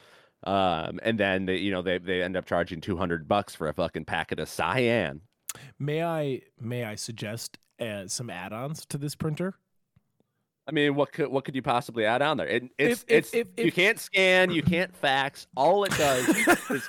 [0.45, 3.73] Um, and then they, you know, they, they end up charging 200 bucks for a
[3.73, 5.23] fucking packet of cyan.
[5.79, 9.55] May I may I suggest uh, some add-ons to this printer?
[10.69, 12.47] I mean, what could, what could you possibly add on there?
[12.49, 15.47] It, it's, If- if- it's, if- you can't scan, you can't fax.
[15.57, 16.29] All it does
[16.71, 16.89] is,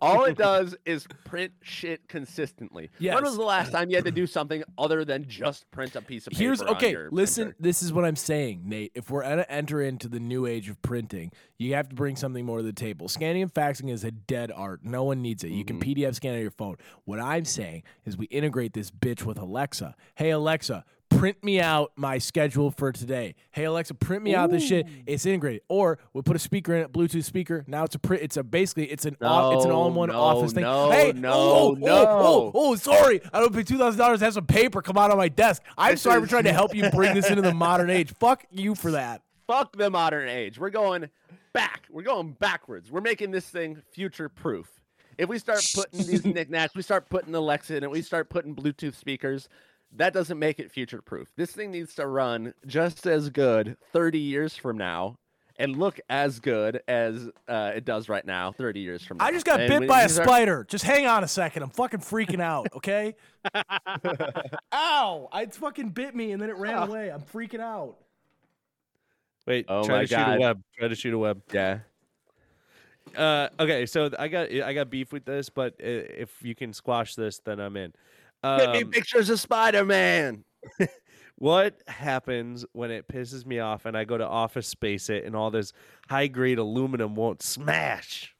[0.00, 2.90] all it does is print shit consistently.
[2.98, 6.02] When was the last time you had to do something other than just print a
[6.02, 6.42] piece of paper?
[6.42, 6.96] Here's okay.
[7.10, 7.56] Listen, printer?
[7.60, 8.92] this is what I'm saying, Nate.
[8.94, 12.44] If we're gonna enter into the new age of printing, you have to bring something
[12.44, 13.08] more to the table.
[13.08, 14.80] Scanning and faxing is a dead art.
[14.84, 15.50] No one needs it.
[15.50, 15.90] You can Mm-hmm.
[15.90, 16.76] PDF scan on your phone.
[17.04, 19.94] What I'm saying is we integrate this bitch with Alexa.
[20.14, 23.34] Hey Alexa, print me out my schedule for today.
[23.50, 24.86] Hey Alexa, print me out this shit.
[25.06, 25.62] It's integrated.
[25.68, 27.64] Or we'll put a speaker in it, Bluetooth speaker.
[27.66, 28.22] Now it's a print.
[28.22, 30.62] It's a basically it's an off, it's an No, all-in-one no, office thing.
[30.64, 32.06] no, hey, no, oh, oh, oh, no.
[32.08, 33.20] Oh, oh, sorry.
[33.32, 35.62] I don't pay two thousand dollars to have some paper come out on my desk.
[35.78, 38.12] I'm This sorry for is- trying to help you bring this into the modern age.
[38.18, 39.22] Fuck you for that.
[39.46, 40.58] fuck the modern age.
[40.58, 41.08] We're going
[41.52, 41.82] back.
[41.90, 42.90] We're going backwards.
[42.90, 44.68] We're making this thing future proof.
[45.16, 48.52] If we start putting these knickknacks, we start putting Alexa in it, we start putting
[48.56, 49.48] Bluetooth speakers,
[49.94, 51.28] that doesn't make it future proof.
[51.36, 55.16] This thing needs to run just as good 30 years from now
[55.56, 59.24] and look as good as uh, it does right now 30 years from now.
[59.26, 60.66] I just got And bit when by a these are- spider.
[60.68, 61.62] Just hang on a second.
[61.62, 63.14] I'm fucking freaking out, okay?
[64.72, 65.28] Ow!
[65.34, 67.10] It fucking bit me and then it ran away.
[67.10, 67.96] I'm freaking out.
[69.46, 70.62] Wait, Oh try my to shoot a web.
[70.78, 71.42] Try to shoot a web.
[71.52, 71.78] Yeah.
[73.16, 77.14] Uh, okay, so I got I got beef with this, but if you can squash
[77.14, 77.92] this, then I'm in.
[78.44, 80.44] Get me Um, pictures of Spider Man.
[81.36, 85.34] what happens when it pisses me off and I go to office space it and
[85.34, 85.72] all this
[86.08, 88.34] high grade aluminum won't smash?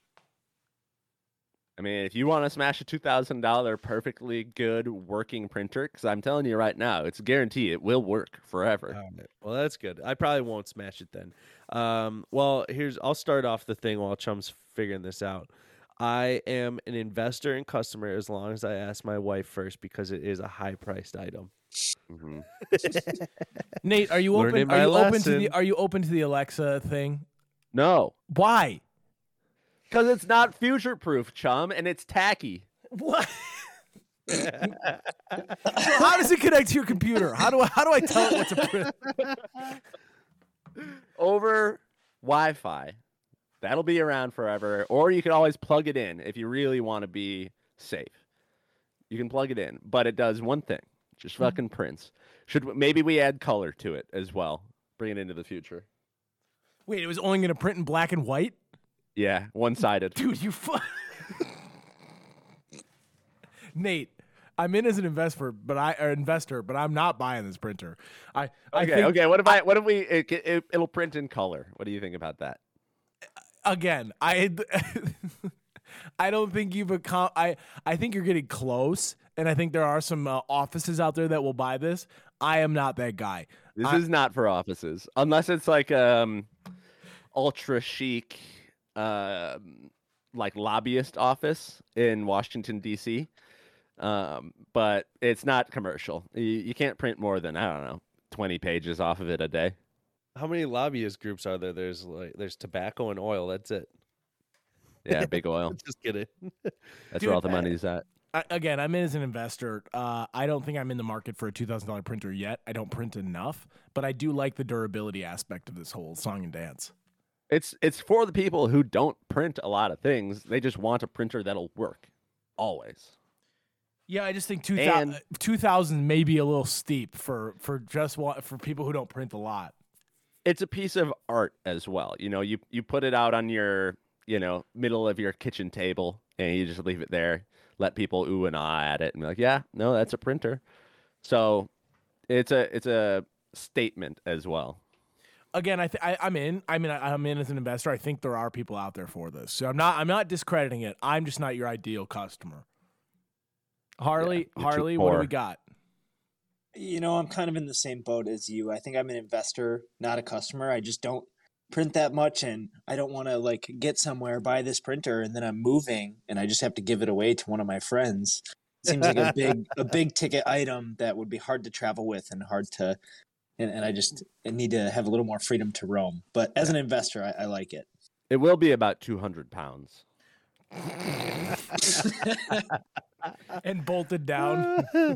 [1.76, 5.88] I mean, if you want to smash a two thousand dollar perfectly good working printer,
[5.90, 8.94] because I'm telling you right now, it's a guarantee it will work forever.
[8.94, 10.00] Alright, Well, that's good.
[10.05, 11.34] I probably won't smash it then.
[11.70, 15.50] Um, well, here's I'll start off the thing while Chum's figuring this out.
[15.99, 20.11] I am an investor and customer as long as I ask my wife first because
[20.11, 21.51] it is a high priced item.
[22.11, 22.45] Mhm.
[23.82, 24.66] Nate, are you open?
[24.68, 25.49] my Are you open to the.
[25.51, 27.26] Are you open to the Alexa thing?
[27.72, 28.80] No, Why?
[29.84, 32.66] Because it's not future proof, chum, and it's tacky.
[32.90, 33.28] What?
[34.28, 34.51] so
[35.76, 37.34] how does it connect to your computer?
[37.34, 39.38] How do I how do I tell it what to print?
[41.18, 41.80] Over
[42.22, 42.92] Wi Fi.
[43.64, 44.86] That'll be around forever.
[44.90, 48.06] Or you can always plug it in if you really want to be safe.
[49.08, 50.80] You can plug it in, but it does one thing
[51.16, 51.44] just mm-hmm.
[51.44, 52.12] fucking prints.
[52.46, 54.62] Should maybe we add color to it as well?
[54.98, 55.84] Bring it into the future.
[56.86, 58.52] Wait, it was only going to print in black and white,
[59.16, 60.12] Yeah, one sided.
[60.12, 60.42] dude.
[60.42, 60.78] You fu-
[63.74, 64.10] Nate.
[64.58, 67.96] I'm in as an investor, but I or investor, but I'm not buying this printer.
[68.34, 69.26] I I Okay, think, okay.
[69.26, 69.62] What if I?
[69.62, 70.00] What if we?
[70.00, 71.66] It, it, it'll print in color.
[71.74, 72.60] What do you think about that?
[73.64, 74.50] Again, I
[76.18, 77.30] I don't think you've become.
[77.36, 81.14] I I think you're getting close, and I think there are some uh, offices out
[81.14, 82.06] there that will buy this.
[82.40, 83.46] I am not that guy.
[83.76, 86.46] This I- is not for offices, unless it's like um,
[87.34, 88.38] ultra chic,
[88.96, 89.58] uh,
[90.34, 93.28] like lobbyist office in Washington D.C.
[93.98, 96.24] Um, but it's not commercial.
[96.34, 98.00] You, you can't print more than I don't know
[98.30, 99.72] twenty pages off of it a day.
[100.37, 101.72] How many lobbyist groups are there?
[101.72, 103.47] There's like there's tobacco and oil.
[103.49, 103.89] That's it.
[105.05, 105.72] Yeah, big oil.
[105.85, 106.26] Just kidding.
[106.62, 106.74] That's
[107.20, 108.05] Dude, where all the money's at.
[108.32, 109.85] I, again, I'm in as an investor.
[109.93, 112.61] Uh, I don't think I'm in the market for a two thousand dollar printer yet.
[112.66, 116.43] I don't print enough, but I do like the durability aspect of this whole song
[116.43, 116.93] and dance.
[117.51, 120.43] It's it's for the people who don't print a lot of things.
[120.43, 122.09] They just want a printer that'll work
[122.57, 123.11] always.
[124.09, 128.18] Yeah, I just think two And- 2000 may be a little steep for for just
[128.18, 129.74] wa- for people who don't print a lot.
[130.45, 132.14] It's a piece of art as well.
[132.18, 135.70] You know, you you put it out on your, you know, middle of your kitchen
[135.70, 137.45] table and you just leave it there,
[137.78, 140.61] let people ooh and ah at it and be like, "Yeah, no, that's a printer."
[141.22, 141.68] So,
[142.28, 143.24] it's a it's a
[143.55, 144.80] statement as well.
[145.55, 146.62] again, I, th- I I'm in.
[146.68, 147.90] I mean, I, I'm in as an investor.
[147.90, 149.53] I think there are people out there for this.
[149.53, 149.99] So I'm not.
[149.99, 150.97] I'm not discrediting it.
[151.03, 152.64] I'm just not your ideal customer.
[154.01, 155.61] Harley, you're Harley, what do we got?
[156.76, 158.70] You know, I'm kind of in the same boat as you.
[158.70, 160.70] I think I'm an investor, not a customer.
[160.70, 161.24] I just don't
[161.70, 165.34] print that much and I don't want to like get somewhere buy this printer and
[165.34, 167.80] then I'm moving and I just have to give it away to one of my
[167.80, 168.42] friends.
[168.84, 172.28] Seems like a big a big ticket item that would be hard to travel with
[172.30, 172.98] and hard to
[173.58, 176.22] and, and I just need to have a little more freedom to roam.
[176.32, 177.86] But as an investor, I, I like it.
[178.30, 180.04] It will be about 200 pounds.
[183.64, 185.14] And bolted down, yeah,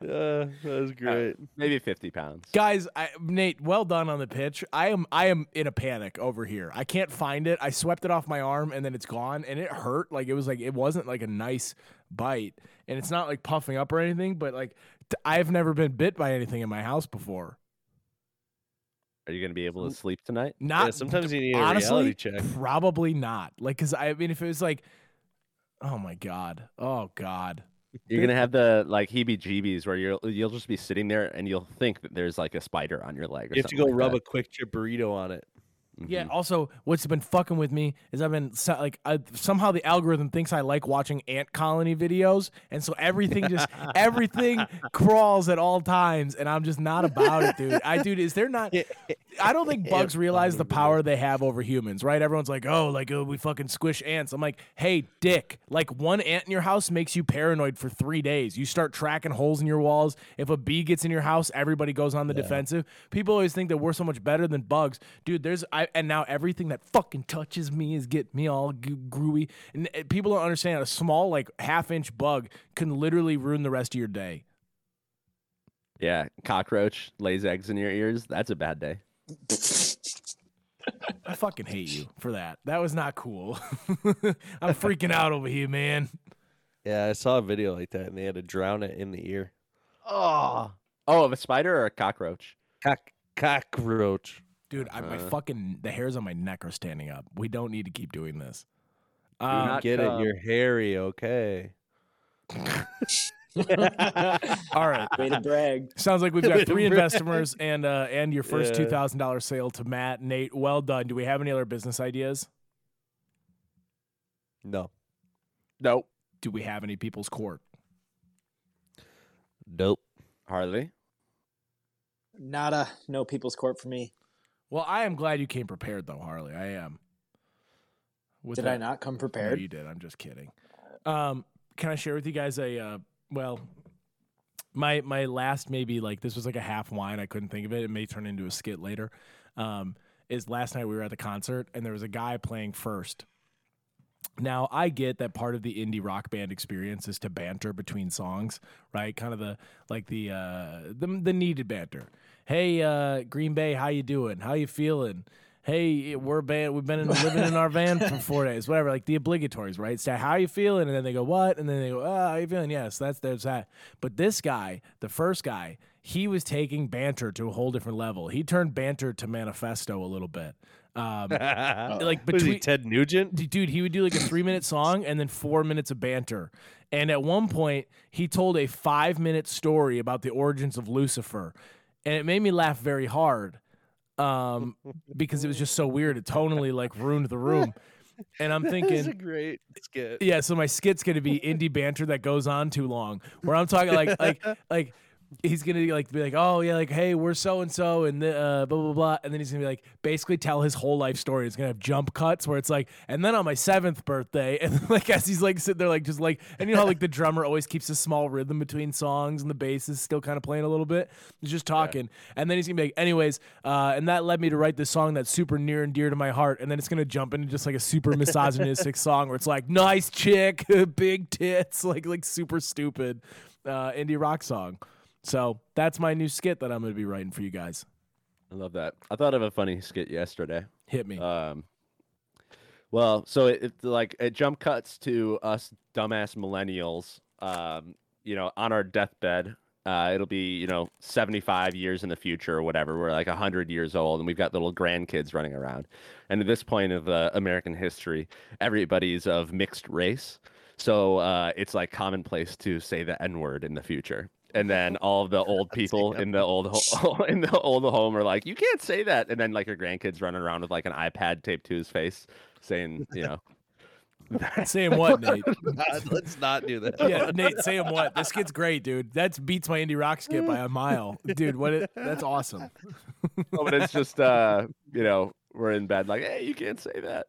[0.00, 1.36] that was uh, great.
[1.56, 2.46] Maybe 50 pounds.
[2.52, 2.88] guys.
[2.94, 4.64] I, Nate, well done on the pitch.
[4.72, 5.06] I am.
[5.12, 6.70] I am in a panic over here.
[6.74, 7.58] I can't find it.
[7.60, 10.12] I swept it off my arm and then it's gone, and it hurt.
[10.12, 11.74] Like it was like it wasn't like a nice
[12.10, 12.54] bite,
[12.88, 14.36] and it's not like puffing up or anything.
[14.36, 14.70] But like
[15.10, 17.58] t- I've never been bit by anything in my house before.
[19.26, 20.54] Are you going to be able to sleep tonight?
[20.58, 22.42] Not yeah, sometimes you need a honestly, reality check.
[22.54, 23.52] Probably not.
[23.60, 24.82] Like, cause I mean, if it was like,
[25.80, 27.62] oh my god, oh god,
[28.08, 31.66] You're gonna have the like heebie-jeebies where you'll you'll just be sitting there and you'll
[31.78, 33.50] think that there's like a spider on your leg.
[33.50, 34.18] Or You have to go like rub that.
[34.26, 35.44] a QuikTrip burrito on it.
[36.06, 36.24] Yeah.
[36.24, 36.30] Mhm.
[36.30, 40.50] Also, what's been fucking with me is I've been like I, somehow the algorithm thinks
[40.50, 46.34] I like watching ant colony videos, and so everything just everything crawls at all times,
[46.36, 47.82] and I'm just not about it, dude.
[47.84, 48.72] I dude, is there not?
[49.40, 52.20] I don't think bugs realize the power they have over humans, right?
[52.20, 54.32] Everyone's like, oh, like oh, we fucking squish ants.
[54.32, 58.22] I'm like, hey, dick, like one ant in your house makes you paranoid for three
[58.22, 58.56] days.
[58.56, 60.16] You start tracking holes in your walls.
[60.38, 62.84] If a bee gets in your house, everybody goes on the defensive.
[63.10, 65.42] People always think that we're so much better than bugs, dude.
[65.42, 69.48] There's I and now everything that fucking touches me is getting me all goo- grooey.
[69.74, 73.70] And uh, people don't understand a small like half inch bug can literally ruin the
[73.70, 74.44] rest of your day.
[76.00, 78.24] Yeah, cockroach lays eggs in your ears.
[78.26, 79.00] That's a bad day.
[81.26, 82.58] I fucking hate you for that.
[82.64, 83.58] That was not cool.
[84.62, 86.08] I'm freaking out over here, man.
[86.84, 89.30] Yeah, I saw a video like that, and they had to drown it in the
[89.30, 89.52] ear.
[90.08, 90.72] Oh,
[91.06, 92.56] oh, of a spider or a cockroach?
[92.82, 92.98] Cock
[93.36, 94.42] cockroach.
[94.70, 95.28] Dude, I, my Uh.
[95.28, 97.26] fucking the hairs on my neck are standing up.
[97.36, 98.64] We don't need to keep doing this.
[99.40, 100.20] Do Um, not Get come.
[100.20, 100.24] it?
[100.24, 100.96] You're hairy.
[100.96, 101.72] Okay.
[104.74, 105.08] all right.
[105.18, 105.90] Way to brag.
[105.98, 108.84] Sounds like we've got three investors and uh, and your first Yeah.
[108.84, 110.54] two thousand dollars sale to Matt, Nate.
[110.54, 111.06] Well done.
[111.08, 112.48] Do we have any other business ideas?
[114.62, 114.90] No.
[115.80, 116.06] Nope.
[116.40, 117.60] Do we have any people's court?
[119.66, 120.00] Nope.
[120.48, 120.90] Hardly.
[122.38, 124.12] Not a no people's court for me.
[124.70, 126.54] Well, I am glad you came prepared, though, Harley.
[126.54, 126.98] I am.
[128.42, 129.60] With Did I not come No, prepared?
[129.60, 129.84] you did.
[129.86, 130.50] I'm just kidding.
[131.04, 131.44] Um,
[131.76, 132.98] can I share with you guys a uh,
[133.32, 133.60] well,
[134.74, 137.20] my my last maybe like this was like a half wine.
[137.20, 137.82] I couldn't think of it.
[137.84, 139.10] It may turn into a skit later.
[139.56, 139.96] Um,
[140.28, 143.24] is last night we were at the concert and there was a guy playing first,
[144.38, 148.10] Now I get that part of the indie rock band experience is to banter between
[148.10, 148.60] songs,
[148.92, 149.14] right?
[149.14, 149.58] Kind of the
[149.88, 152.08] like the uh the the needed banter.
[152.46, 154.38] Hey, uh Green Bay, how you doing?
[154.40, 155.24] How you feeling?
[155.62, 156.74] Hey, we're band.
[156.74, 158.90] We've been in, living in our van for four days, whatever.
[158.90, 160.00] Like the obligatories, right?
[160.00, 160.88] So how you feeling?
[160.88, 161.58] And then they go, what?
[161.58, 162.70] And then they go, ah, how you feeling?
[162.70, 163.68] Yes, that's there's that.
[164.00, 168.28] But this guy, the first guy, he was taking banter to a whole different level.
[168.28, 170.54] He turned banter to manifesto a little bit.
[170.96, 173.36] Um, like What is he, Ted Nugent?
[173.50, 176.50] Dude, he would do like a three minute song and then four minutes of banter.
[176.90, 181.52] And at one point, he told a five minute story about the origins of Lucifer.
[182.06, 183.58] And it made me laugh very hard
[184.20, 184.76] um,
[185.16, 186.16] because it was just so weird.
[186.16, 187.72] It totally like ruined the room.
[188.38, 190.18] And I'm thinking, great skit.
[190.20, 193.22] yeah, so my skit's gonna be indie banter that goes on too long.
[193.42, 194.94] Where I'm talking like like like
[195.42, 198.22] he's gonna be like be like, oh yeah, like hey, we're so and so and
[198.22, 201.16] uh, blah blah blah, and then he's gonna be like basically tell his whole life
[201.16, 201.46] story.
[201.46, 204.88] It's gonna have jump cuts where it's like, and then on my seventh birthday, and
[204.90, 207.08] like as he's like sitting there like just like, and you know how like the
[207.20, 210.42] drummer always keeps a small rhythm between songs and the bass is still kind of
[210.42, 211.10] playing a little bit.
[211.40, 214.50] He's just talking, and then he's gonna be like, anyways, uh, and that led me
[214.50, 216.88] to write this song that's super near and dear to my heart, and then it's
[216.88, 220.64] gonna jump into just like a super misogynistic song where it's like nice chick,
[220.96, 223.20] big tits, like like super stupid
[223.64, 224.78] uh, indie rock song.
[225.22, 227.84] So that's my new skit that I'm going to be writing for you guys.
[228.52, 228.94] I love that.
[229.10, 230.64] I thought of a funny skit yesterday.
[230.86, 231.18] Hit me.
[231.18, 231.64] Um,
[232.90, 237.20] well, so it, it like it jump cuts to us dumbass millennials.
[237.40, 237.94] Um,
[238.24, 239.56] you know, on our deathbed.
[239.86, 242.98] Uh, it'll be you know 75 years in the future or whatever.
[242.98, 245.88] We're like 100 years old, and we've got little grandkids running around.
[246.28, 248.28] And at this point of uh, American history,
[248.60, 250.38] everybody's of mixed race,
[250.76, 254.28] so uh, it's like commonplace to say the N word in the future.
[254.54, 258.16] And then all of the old people in the old ho- in the old home
[258.16, 260.86] are like, "You can't say that." And then like your grandkids running around with like
[260.86, 262.26] an iPad taped to his face,
[262.60, 263.40] saying, "You know,
[264.64, 265.44] Saying what, Nate?
[265.44, 267.00] God, let's not do that.
[267.08, 268.14] yeah, Nate, say him what?
[268.14, 269.12] This kid's great, dude.
[269.14, 271.56] That beats my indie rock skit by a mile, dude.
[271.56, 271.72] What?
[271.72, 272.70] It, that's awesome.
[273.52, 277.00] Oh, but it's just uh, you know, we're in bed like, hey, you can't say
[277.02, 277.26] that.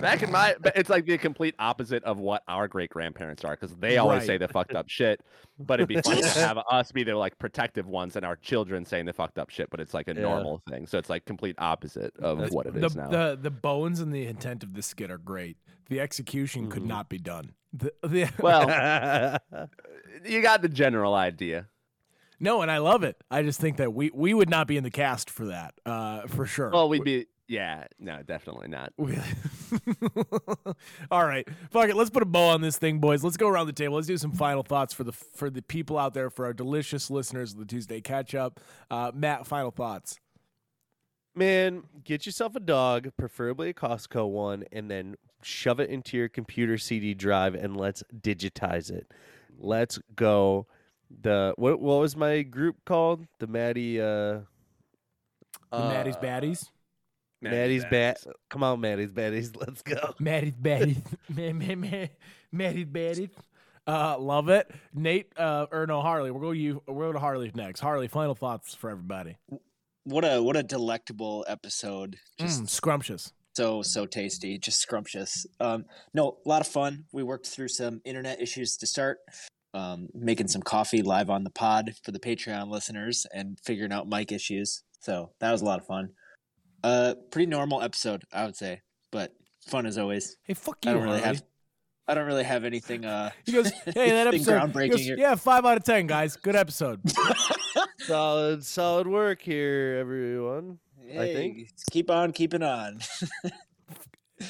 [0.00, 3.74] Back in my, it's like the complete opposite of what our great grandparents are because
[3.76, 4.40] they always say Right.
[4.40, 5.20] the fucked up shit.
[5.60, 8.84] But it'd be fun to have us be the like protective ones and our children
[8.84, 10.22] saying the fucked up shit, but it's like a Yeah.
[10.22, 10.86] normal thing.
[10.86, 13.08] So it's like complete opposite of That's- what it the, is now.
[13.08, 15.56] the the bones and the intent of this skit are great.
[15.88, 17.52] The execution could not be done.
[17.72, 19.38] The, the, well,
[20.24, 21.68] you got the general idea.
[22.40, 23.22] no, and I love it.
[23.30, 26.22] I just think that we we would not be in the cast for that, uh,
[26.26, 26.70] for sure.
[26.70, 28.92] Well, we'd be, yeah, no, definitely not.
[31.10, 31.96] All right, fuck it.
[31.96, 33.22] Let's put a bow on this thing, boys.
[33.22, 33.94] Let's go around the table.
[33.96, 37.10] Let's do some final thoughts for the for the people out there, for our delicious
[37.10, 38.60] listeners of the Tuesday catch up.
[38.90, 40.18] Uh, Matt, final thoughts.
[41.36, 46.28] Man, get yourself a dog, preferably a Costco one, and then shove it into your
[46.28, 49.06] computer CD drive and let's digitize it.
[49.58, 50.66] Let's go.
[51.22, 53.26] The what what was my group called?
[53.38, 54.40] The Maddie uh
[55.70, 56.70] The Maddie's uh, baddies.
[57.42, 58.18] Maddie's bat.
[58.48, 59.54] Come on, Maddie's baddies.
[59.60, 60.14] Let's go.
[60.18, 61.02] Maddie's baddies.
[61.28, 62.06] Ma- ma- ma-
[62.52, 63.30] Maddie's baddies.
[63.86, 65.32] Uh, love it, Nate.
[65.36, 66.30] Uh, or no, Harley.
[66.32, 66.82] We're going you.
[66.88, 67.80] We're going to Harley next.
[67.80, 69.36] Harley, final thoughts for everybody.
[70.04, 72.16] What a what a delectable episode.
[72.38, 73.32] Just Mm, scrumptious.
[73.54, 75.46] so so tasty, just scrumptious.
[75.60, 75.84] Um,
[76.14, 77.04] no, a lot of fun.
[77.12, 79.18] We worked through some internet issues to start.
[79.74, 84.08] Um, making some coffee live on the pod for the Patreon listeners and figuring out
[84.08, 84.82] mic issues.
[85.00, 86.10] So that was a lot of fun.
[86.86, 88.80] Uh, pretty normal episode, I would say,
[89.10, 89.32] but
[89.66, 90.36] fun as always.
[90.44, 91.36] Hey, fuck you, I you, don't really Harley.
[91.38, 91.44] have.
[92.08, 93.04] I don't really have anything.
[93.04, 94.52] Uh, He goes, hey, that episode.
[94.52, 95.16] he groundbreaking goes, here.
[95.18, 96.36] yeah, five out of ten, guys.
[96.36, 97.00] Good episode.
[97.98, 100.78] solid, solid work here, everyone.
[101.10, 101.70] I think.
[101.90, 103.00] Keep on keeping on.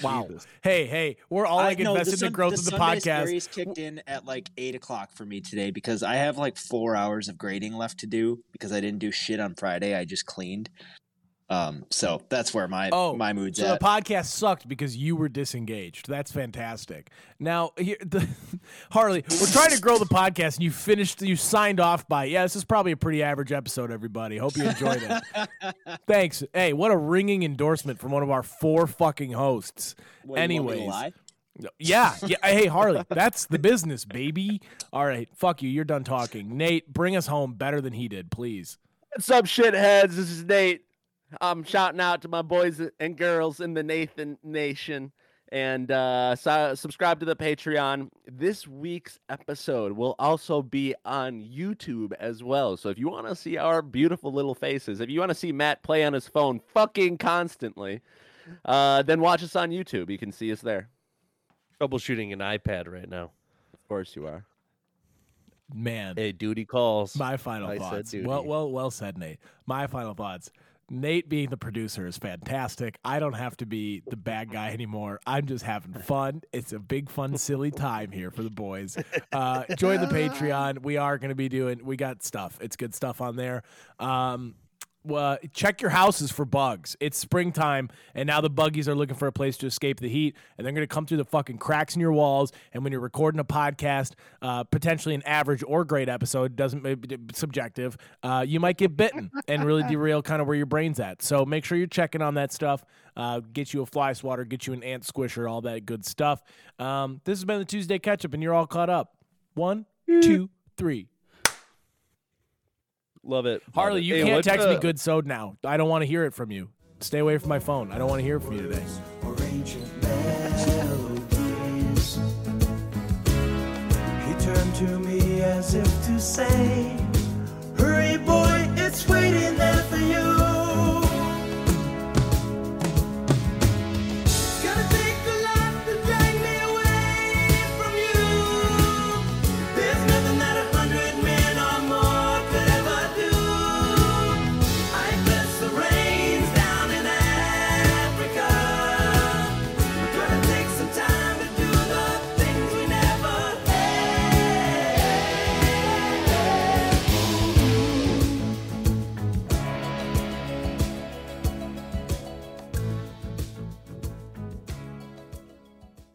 [0.02, 0.28] Wow.
[0.62, 2.84] Hey, hey, we're all like I know, invested in Sun- the growth of the Sunday
[3.00, 3.24] podcast.
[3.28, 6.96] Scaries kicked in at like eight o'clock for me today because I have like four
[6.96, 9.94] hours of grading left to do because I didn't do shit on Friday.
[9.94, 10.70] I just cleaned.
[11.48, 13.78] Um, so that's where my Oh, my mood's So at.
[13.80, 16.08] the podcast sucked because you were disengaged.
[16.08, 17.10] That's fantastic.
[17.38, 18.26] Now, here, the,
[18.90, 21.22] Harley, we're trying to grow the podcast, and you finished.
[21.22, 23.92] You signed off by, yeah, this is probably a pretty average episode.
[23.92, 25.48] Everybody, hope you enjoyed it.
[26.08, 26.42] Thanks.
[26.52, 29.94] Hey, what a ringing endorsement from one of our four fucking hosts.
[30.24, 31.12] What, you want me to Anyways,
[31.78, 32.36] yeah, yeah.
[32.42, 34.60] Hey, Harley, that's the business, baby.
[34.92, 35.68] All right, fuck you.
[35.70, 36.56] You're done talking.
[36.56, 38.78] Nate, bring us home better than he did, please.
[39.14, 40.10] What's up, shitheads?
[40.10, 40.82] This is Nate.
[41.40, 45.12] I'm shouting out to my boys and girls in the Nathan Nation.
[45.52, 48.10] And uh, su- subscribe to the Patreon.
[48.26, 52.76] This week's episode will also be on YouTube as well.
[52.76, 55.52] So if you want to see our beautiful little faces, if you want to see
[55.52, 58.00] Matt play on his phone fucking constantly,
[58.64, 60.10] uh, then watch us on YouTube.
[60.10, 60.88] You can see us there.
[61.80, 63.30] troubleshooting an iPad right now.
[63.72, 64.44] Of course you are.
[65.72, 67.16] Man, Hey, duty calls.
[67.16, 68.14] my final I thoughts.
[68.16, 69.38] Well, well, well said, Nate.
[69.66, 70.50] My final thoughts.
[70.88, 72.98] Nate being the producer is fantastic.
[73.04, 75.20] I don't have to be the bad guy anymore.
[75.26, 76.42] I'm just having fun.
[76.52, 78.96] It's a big, fun, silly time here for the boys.
[79.32, 80.82] Uh, join the Patreon.
[80.82, 81.84] We are going to be doing.
[81.84, 82.58] We got stuff.
[82.60, 83.64] It's good stuff on there.
[83.98, 84.54] Um,
[85.06, 86.96] well, check your houses for bugs.
[87.00, 90.36] It's springtime, and now the buggies are looking for a place to escape the heat,
[90.56, 92.52] and they're going to come through the fucking cracks in your walls.
[92.72, 97.16] And when you're recording a podcast, uh, potentially an average or great episode, doesn't maybe
[97.32, 101.22] subjective, uh, you might get bitten and really derail kind of where your brain's at.
[101.22, 102.84] So make sure you're checking on that stuff.
[103.16, 106.42] Uh, get you a fly swatter, get you an ant squisher, all that good stuff.
[106.78, 109.16] Um, this has been the Tuesday catch up, and you're all caught up.
[109.54, 109.86] One,
[110.20, 111.08] two, three.
[113.26, 113.62] Love it.
[113.74, 114.74] Harley, Love you can't text the...
[114.74, 115.56] me good sode now.
[115.64, 116.70] I don't want to hear it from you.
[117.00, 117.92] Stay away from my phone.
[117.92, 118.84] I don't want to hear it from you today.
[124.76, 126.98] to me as if to say,
[127.78, 130.35] Hurry, boy, it's waiting there for you.